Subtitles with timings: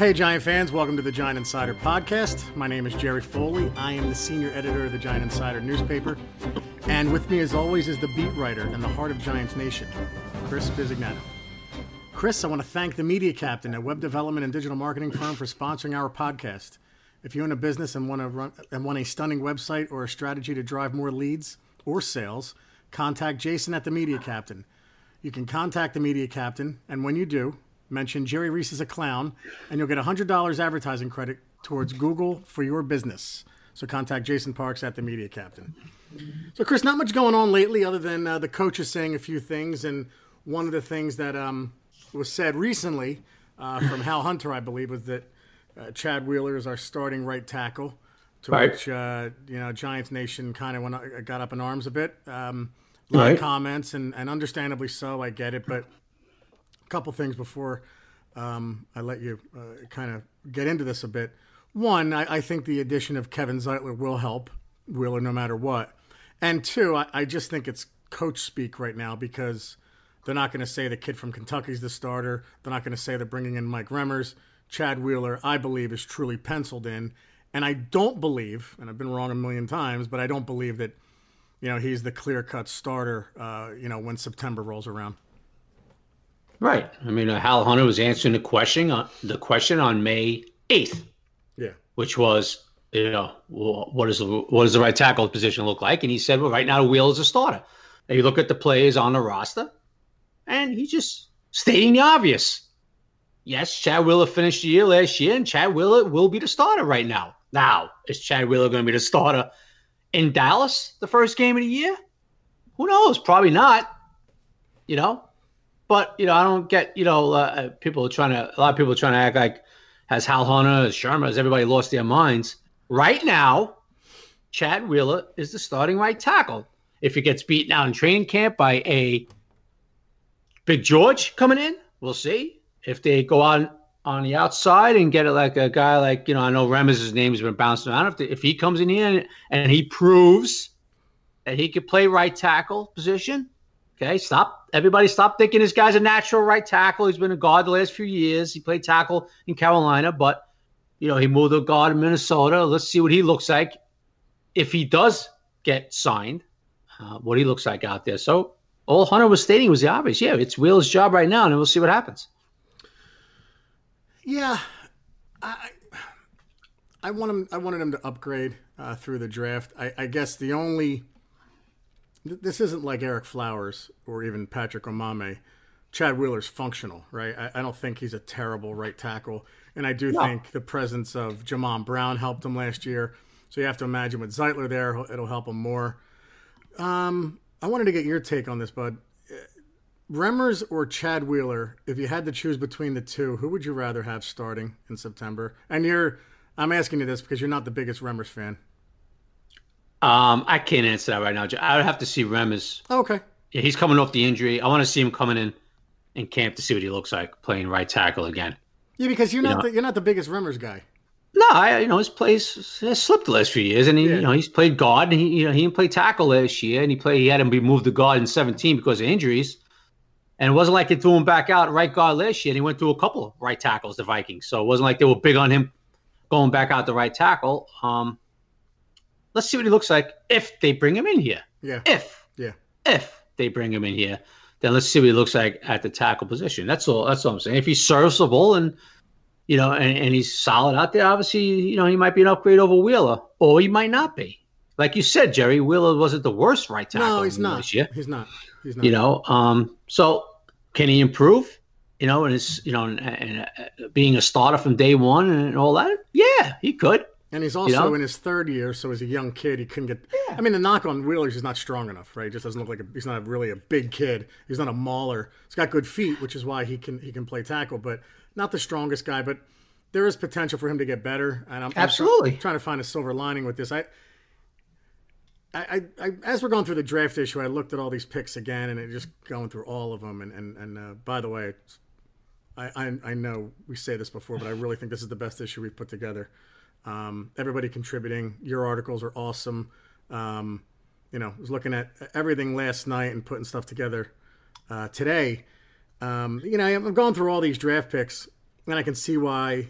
[0.00, 2.56] Hey, Giant fans, welcome to the Giant Insider podcast.
[2.56, 3.70] My name is Jerry Foley.
[3.76, 6.16] I am the senior editor of the Giant Insider newspaper.
[6.88, 9.86] And with me, as always, is the beat writer and the heart of Giants Nation,
[10.46, 11.18] Chris Bisignano.
[12.14, 15.36] Chris, I want to thank the media captain at web development and digital marketing firm
[15.36, 16.78] for sponsoring our podcast.
[17.22, 20.04] If you own a business and want to run and want a stunning website or
[20.04, 22.54] a strategy to drive more leads or sales,
[22.90, 24.64] contact Jason at the Media Captain.
[25.20, 27.58] You can contact the Media Captain, and when you do,
[27.90, 29.32] mention Jerry Reese is a clown,
[29.70, 33.44] and you'll get $100 advertising credit towards Google for your business.
[33.74, 35.74] So contact Jason Parks at the Media Captain.
[36.54, 39.38] So, Chris, not much going on lately other than uh, the coaches saying a few
[39.38, 40.06] things, and
[40.44, 41.72] one of the things that um,
[42.12, 43.22] was said recently
[43.58, 45.22] uh, from Hal Hunter, I believe, was that
[45.80, 47.96] uh, Chad Wheeler is our starting right tackle.
[48.44, 48.70] To Right.
[48.72, 51.90] which uh, you know Giants Nation kind of went uh, got up in arms a
[51.90, 52.16] bit.
[52.26, 52.72] Um,
[53.12, 53.32] a lot Right.
[53.34, 55.22] of comments, and, and understandably so.
[55.22, 55.84] I get it, but
[56.90, 57.82] couple things before
[58.36, 60.22] um, I let you uh, kind of
[60.52, 61.32] get into this a bit.
[61.72, 64.50] One, I, I think the addition of Kevin Zeitler will help
[64.86, 65.92] Wheeler no matter what.
[66.40, 69.76] And two, I, I just think it's coach speak right now because
[70.24, 72.44] they're not going to say the kid from Kentucky's the starter.
[72.62, 74.34] They're not going to say they're bringing in Mike Remmers.
[74.68, 77.12] Chad Wheeler, I believe, is truly penciled in.
[77.52, 80.78] And I don't believe, and I've been wrong a million times, but I don't believe
[80.78, 80.96] that,
[81.60, 85.16] you know, he's the clear cut starter, uh, you know, when September rolls around.
[86.60, 86.90] Right.
[87.06, 91.04] I mean, uh, Hal Hunter was answering the question on the question on May eighth,
[91.56, 91.70] Yeah.
[91.94, 95.80] which was, you know, wh- what is the, what does the right tackle position look
[95.80, 96.02] like?
[96.02, 97.62] And he said, well, right now, Wheel is a starter.
[98.08, 99.70] And you look at the players on the roster,
[100.46, 102.66] and he's just stating the obvious.
[103.44, 106.84] Yes, Chad Wheeler finished the year last year, and Chad Wheeler will be the starter
[106.84, 107.36] right now.
[107.52, 109.50] Now, is Chad Wheeler going to be the starter
[110.12, 111.96] in Dallas the first game of the year?
[112.76, 113.18] Who knows?
[113.18, 113.90] Probably not.
[114.86, 115.24] You know,
[115.90, 118.76] but you know, I don't get you know uh, people trying to a lot of
[118.76, 119.64] people trying to act like
[120.06, 122.56] has Hal Hunter, has Shurmur, has everybody lost their minds?
[122.88, 123.74] Right now,
[124.52, 126.64] Chad Wheeler is the starting right tackle.
[127.02, 129.26] If he gets beaten out in training camp by a
[130.64, 132.60] Big George coming in, we'll see.
[132.84, 133.68] If they go on
[134.04, 137.12] on the outside and get it like a guy like you know, I know Remmers's
[137.12, 138.06] name has been bouncing around.
[138.06, 140.70] If, if he comes in here and, and he proves
[141.46, 143.50] that he could play right tackle position,
[144.00, 144.70] Okay, stop.
[144.72, 147.06] Everybody stop thinking this guy's a natural right tackle.
[147.06, 148.52] He's been a guard the last few years.
[148.52, 150.42] He played tackle in Carolina, but
[151.00, 152.64] you know, he moved to guard in Minnesota.
[152.64, 153.76] Let's see what he looks like
[154.54, 155.28] if he does
[155.64, 156.42] get signed,
[156.98, 158.16] uh, what he looks like out there.
[158.16, 158.54] So
[158.86, 160.20] all Hunter was stating was the obvious.
[160.20, 162.28] Yeah, it's Will's job right now, and we'll see what happens.
[164.24, 164.58] Yeah,
[165.42, 165.70] I
[167.02, 167.48] I want him.
[167.52, 169.72] I wanted him to upgrade uh, through the draft.
[169.78, 171.04] I, I guess the only
[172.24, 175.38] this isn't like Ereck Flowers or even Patrick Omameh.
[175.92, 177.34] Chad Wheeler's functional, right?
[177.36, 179.44] I, I don't think he's a terrible right tackle,
[179.74, 183.14] and I do think the presence of Jamon Brown helped him last year.
[183.48, 185.98] So you have to imagine with Zeitler there, it'll help him more.
[186.78, 188.98] Um, I wanted to get your take on this, bud.
[190.10, 193.72] Remmers or Chad Wheeler, if you had to choose between the two, who would you
[193.72, 195.56] rather have starting in September?
[195.68, 196.18] And you're,
[196.58, 198.58] I'm asking you this because you're not the biggest Remmers fan.
[200.02, 201.46] Um, I can't answer that right now.
[201.60, 202.82] I would have to see Remmers.
[202.88, 203.20] Oh, okay.
[203.52, 204.60] Yeah, he's coming off the injury.
[204.60, 205.52] I want to see him coming in
[206.14, 208.56] in camp to see what he looks like playing right tackle again.
[208.96, 210.82] Yeah, because you're not the, you're not the biggest Remmers guy.
[211.34, 214.16] No, I, you know his plays has slipped the last few years, and he, Yeah.
[214.16, 216.82] you know, he's played guard, and he, you know, he didn't play tackle last year,
[216.82, 217.20] and he played.
[217.20, 219.56] He had him be moved to guard in 17 because of injuries,
[220.38, 222.52] and it wasn't like they threw him back out right guard last year.
[222.52, 224.98] And he went through a couple of right tackles, the Vikings, so it wasn't like
[224.98, 225.72] they were big on him
[226.30, 227.68] going back out the right tackle.
[227.82, 228.18] Um,
[229.34, 231.40] let's see what he looks like if they bring him in here.
[231.62, 231.80] Yeah.
[231.86, 232.52] If Yeah.
[232.86, 234.18] if they bring him in here,
[234.60, 236.66] then let's see what he looks like at the tackle position.
[236.66, 237.04] That's all.
[237.06, 237.56] That's all I'm saying.
[237.56, 238.76] If he's serviceable and
[239.46, 242.28] you know, and, and he's solid out there, obviously, you know, he might be an
[242.28, 244.38] upgrade over Wheeler, or he might not be.
[244.78, 247.08] Like you said, Jerry, Wheeler wasn't the worst right tackle.
[247.08, 247.56] No, he's not.
[247.56, 248.28] This year, He's not.
[248.62, 248.84] He's not.
[248.84, 250.24] you know, um, so
[250.74, 251.58] can he improve?
[251.98, 255.28] You know, and it's you know, and, and uh, being a starter from day one
[255.30, 255.98] and all that.
[256.12, 257.04] Yeah, he could.
[257.32, 257.94] And he's also know?
[257.94, 260.04] in his third year, so as a young kid, he couldn't get.
[260.30, 262.24] I mean, the knock on Wheeler is he's not strong enough, right?
[262.24, 264.26] He just doesn't look like a, he's not really a big kid.
[264.48, 265.30] He's not a mauler.
[265.46, 268.00] He's got good feet, which is why he can he can play tackle, but
[268.34, 269.22] not the strongest guy.
[269.22, 269.38] But
[269.92, 272.32] there is potential for him to get better, and I'm I'm Absolutely.
[272.32, 273.70] trying to find a silver lining with this.
[273.70, 273.84] I,
[275.54, 278.06] I, I, I, as we're going through the draft issue, I looked at all these
[278.06, 280.20] picks again, and it just going through all of them.
[280.20, 281.54] And and and uh, by the way,
[282.56, 285.14] I, I I know we say this before, but I really think this is the
[285.14, 286.28] best issue we've put together.
[286.84, 288.36] Um, everybody contributing.
[288.42, 289.70] Your articles are awesome.
[290.10, 290.62] Um,
[291.12, 294.12] you know, I was looking at everything last night and putting stuff together
[294.68, 295.44] uh, today.
[296.00, 298.28] Um, you know, I'm going through all these draft picks,
[298.66, 299.68] and I can see why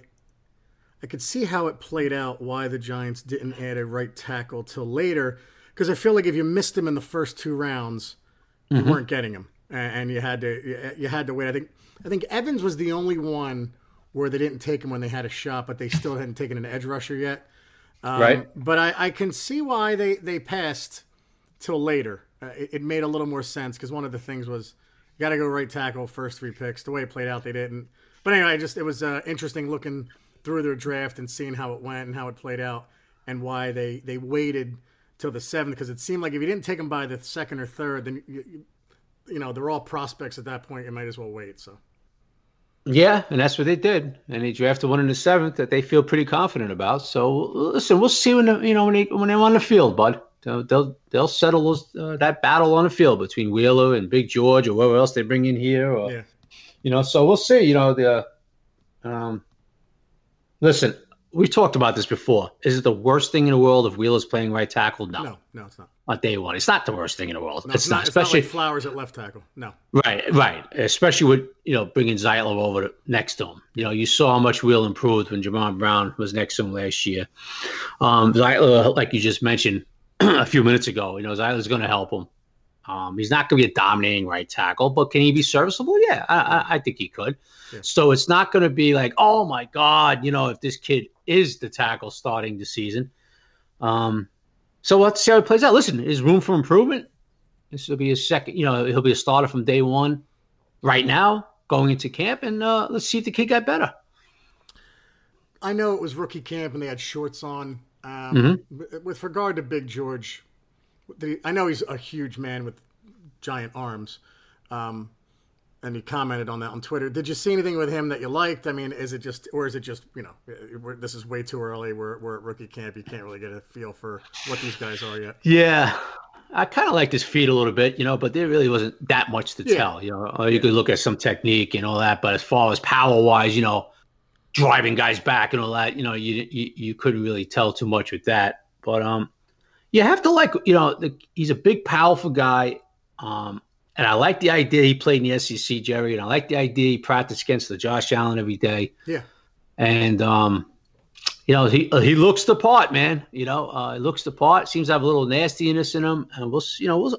[1.03, 2.41] I could see how it played out.
[2.41, 5.39] Why the Giants didn't add a right tackle till later?
[5.75, 8.17] Because I feel like if you missed him in the first two rounds,
[8.69, 11.49] you weren't getting him, and, you had to you had to wait.
[11.49, 11.71] I think
[12.05, 13.75] I think Evans was the only one
[14.13, 16.57] where they didn't take him when they had a shot, but they still hadn't taken
[16.57, 17.47] an edge rusher yet.
[18.03, 18.49] Um, Right.
[18.57, 21.05] But I, I can see why they, they passed
[21.59, 22.25] till later.
[22.43, 24.75] Uh, it, it made a little more sense because one of the things was
[25.19, 26.83] you got to go right tackle first three picks.
[26.83, 27.89] The way it played out, they didn't.
[28.25, 30.09] But anyway, I just it was uh, interesting looking
[30.43, 32.89] through their draft and seeing how it went and how it played out
[33.27, 34.79] and why they, they waited
[35.19, 37.61] till the seventh because it seemed like if you didn't take them by the second
[37.61, 38.65] or third, then you, you,
[39.29, 40.87] you know they're all prospects at that point.
[40.87, 41.61] You might as well wait.
[41.61, 41.79] So.
[42.87, 45.83] Yeah, and that's what they did, and they drafted one in the seventh that they
[45.83, 47.03] feel pretty confident about.
[47.03, 49.97] So listen, we'll see when the, you know when they when they're on the field,
[49.97, 50.21] bud.
[50.43, 54.31] They'll they'll, they'll settle those, uh, that battle on the field between Wheeler and Big
[54.31, 56.23] George or whoever else they bring in here, or Yeah.
[56.83, 57.03] you know.
[57.03, 57.61] So we'll see.
[57.61, 58.27] You know the
[59.05, 59.45] um.
[60.63, 60.97] Listen,
[61.33, 62.51] we talked about this before.
[62.63, 65.07] Is it the worst thing in the world if Wheeler's playing right tackle?
[65.07, 65.89] No, No, no, it's not.
[66.09, 66.57] on day one.
[66.57, 67.67] It's not the worst thing in the world.
[67.67, 69.43] No, it's, not, It's especially not like Flowers at left tackle.
[69.55, 69.73] No.
[69.93, 70.65] Right, right.
[70.73, 73.63] Especially with you know bringing Zeitler over to, next to him.
[73.75, 76.73] You know, you saw how much Wheel improved when Jamon Brown was next to him
[76.73, 77.29] last year.
[78.01, 79.85] Um, Zeitler, like you just mentioned
[80.21, 82.27] a few minutes ago, you know, Zeitler's going to help him.
[82.87, 85.97] Um, he's not going to be a dominating right tackle, but can he be serviceable?
[86.09, 87.37] Yeah, I, I, I think he could.
[87.73, 87.81] Yeah.
[87.83, 91.07] So it's not going to be like, oh my God, you know, if this kid
[91.31, 93.11] is the tackle starting the season.
[93.81, 94.29] Um,
[94.83, 95.73] so let's see how it plays out.
[95.73, 97.09] Listen, is room for improvement?
[97.71, 100.25] This will be his second, you know, he'll be a starter from day one
[100.83, 103.95] right now going into camp, and uh, let's see if the kid got better.
[105.63, 107.81] I know it was rookie camp and they had shorts on.
[108.03, 109.05] Um, Mm-hmm.
[109.05, 110.43] With regard to Big George,
[111.19, 112.81] the, I know he's a huge man with
[113.41, 114.19] giant arms,
[114.71, 115.11] um,
[115.83, 117.09] and he commented on that on Twitter.
[117.09, 118.67] Did you see anything with him that you liked?
[118.67, 120.33] I mean, is it just, or is it just, you know,
[120.81, 121.93] we're, this is way too early.
[121.93, 122.97] We're, we're at rookie camp.
[122.97, 125.37] You can't really get a feel for what these guys are yet.
[125.43, 125.99] Yeah.
[126.53, 129.09] I kind of liked his feet a little bit, you know, but there really wasn't
[129.09, 129.77] that much to Yeah.
[129.77, 130.27] tell, you know.
[130.39, 133.23] Or you could look at some technique and all that, but as far as power
[133.23, 133.89] wise, you know,
[134.53, 137.87] driving guys back and all that, you know, you you, you couldn't really tell too
[137.87, 138.65] much with that.
[138.83, 139.31] But um,
[139.93, 142.81] you have to like, you know, the, he's a big, powerful guy.
[143.21, 143.63] Um,
[143.97, 146.57] and I like the idea he played in the SEC, Jerry, and I like the
[146.57, 148.93] idea he practiced against the Josh Allen every day.
[149.07, 149.23] Yeah.
[149.79, 150.67] And um,
[151.47, 153.27] you know, he he looks the part, man.
[153.33, 154.69] You know, uh, he looks the part.
[154.69, 157.19] Seems to have a little nastiness in him, and we'll, s- you know, we'll,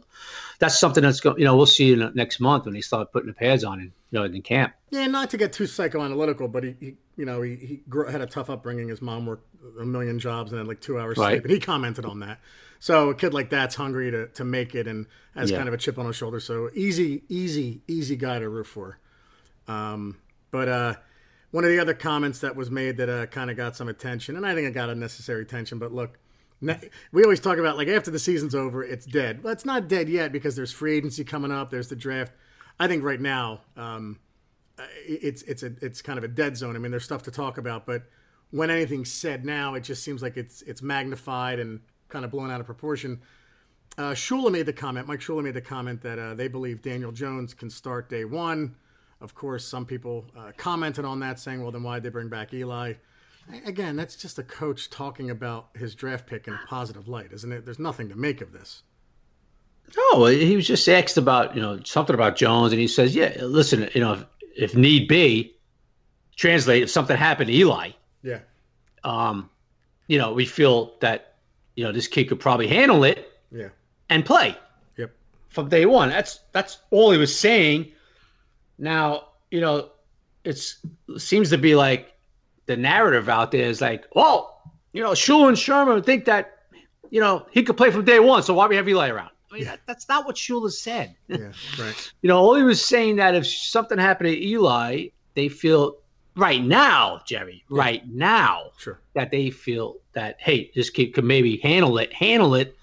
[0.60, 1.38] that's something that's going.
[1.40, 3.92] You know, we'll see in next month when they start putting the pads on, and
[4.12, 4.74] you know, in camp.
[4.92, 8.22] Yeah, not to get too psychoanalytical, but he, he you know, he, he grew, had
[8.22, 8.88] a tough upbringing.
[8.90, 9.48] His mom worked
[9.80, 11.34] a million jobs and had like two hours Right.
[11.34, 12.40] sleep, and he commented on that.
[12.82, 15.06] So a kid like that's hungry to, to make it and
[15.36, 15.58] has Yeah.
[15.58, 16.40] kind of a chip on his shoulder.
[16.40, 18.98] So easy, easy, easy guy to root for.
[19.68, 20.18] Um,
[20.50, 20.96] but uh,
[21.52, 24.36] one of the other comments that was made that uh, kind of got some attention,
[24.36, 25.78] and I think it got unnecessary attention.
[25.78, 26.18] But look,
[27.12, 29.44] we always talk about like after the season's over, it's dead.
[29.44, 31.70] Well, it's not dead yet because there's free agency coming up.
[31.70, 32.34] There's the draft.
[32.80, 33.62] I think right now.
[33.78, 34.20] Um,
[35.06, 36.76] it's it's a it's kind of a dead zone.
[36.76, 38.04] I mean, there's stuff to talk about, but
[38.50, 42.52] when anything's said now, it just seems like it's it's magnified and kind of blown
[42.52, 43.22] out of proportion.
[43.98, 45.08] Uh, Shula made the comment.
[45.08, 48.76] Mike Shula made the comment that uh, they believe Daniel Jones can start day one.
[49.20, 52.54] Of course, some people uh, commented on that, saying, "Well, then why'd they bring back
[52.54, 52.94] Eli?"
[53.66, 57.52] Again, that's just a coach talking about his draft pick in a positive light, isn't
[57.52, 57.66] it?
[57.66, 58.84] There's nothing to make of this.
[60.14, 63.36] No, he was just asked about you know something about Jones, and he says, "Yeah,
[63.42, 64.26] listen, you know, if,
[64.56, 65.56] if need be,
[66.38, 67.92] translate if something happened to Eli,
[68.24, 68.40] Yeah,
[69.04, 69.50] um,
[70.08, 71.31] you know, we feel that
[71.76, 73.70] you know this kid could probably handle it yeah,
[74.10, 74.56] and play."
[74.98, 75.12] yep,
[75.50, 76.10] from day one.
[76.10, 77.92] That's that's all he was saying.
[78.78, 79.90] Now, you know,
[80.44, 80.86] it's
[81.18, 82.12] seems to be like
[82.66, 84.62] the narrative out there is like, well,
[84.94, 86.60] you know, Shula and Shurmur think that,
[87.10, 89.30] you know, he could play from day one, so why we have Eli around?
[89.52, 91.16] I mean, that, that's not what Shula said.
[91.28, 95.50] yeah, right, you know, all he was saying that if something happened to Eli, they
[95.50, 95.98] feel
[96.36, 101.58] right now, Jerry, right now, sure, that they feel that hey, this kid could maybe
[101.58, 102.76] handle it, handle it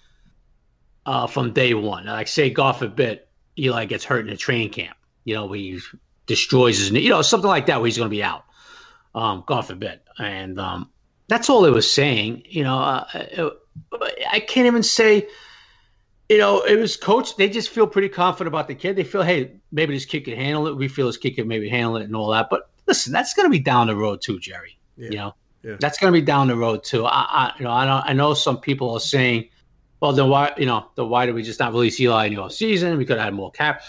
[1.06, 2.06] uh, from day one.
[2.06, 3.20] Like say, God forbid,
[3.58, 4.96] Eli gets hurt in a training camp.
[5.24, 5.80] You know, he
[6.26, 7.00] destroys his knee.
[7.00, 8.44] You know, something like that where he's going to be out.
[9.14, 10.90] Um, God forbid, and um,
[11.26, 12.44] that's all it was saying.
[12.46, 13.04] You know, uh,
[13.36, 13.50] uh,
[14.30, 15.28] I can't even say.
[16.28, 17.36] You know, it was coach.
[17.36, 18.96] They just feel pretty confident about the kid.
[18.96, 20.76] They feel, hey, maybe this kid can handle it.
[20.76, 22.50] We feel this kid can maybe handle it and all that.
[22.50, 24.76] But listen, that's going to be down the road too, Jerry.
[24.96, 25.76] yeah, You know, Yeah.
[25.78, 27.04] that's going to be down the road too.
[27.06, 28.04] I, I, you know, I don't.
[28.04, 29.48] I know some people are saying,
[30.00, 32.40] well, then why, you know, then why did we just not release Eli in the
[32.40, 32.96] off season?
[32.98, 33.82] We could have had more cap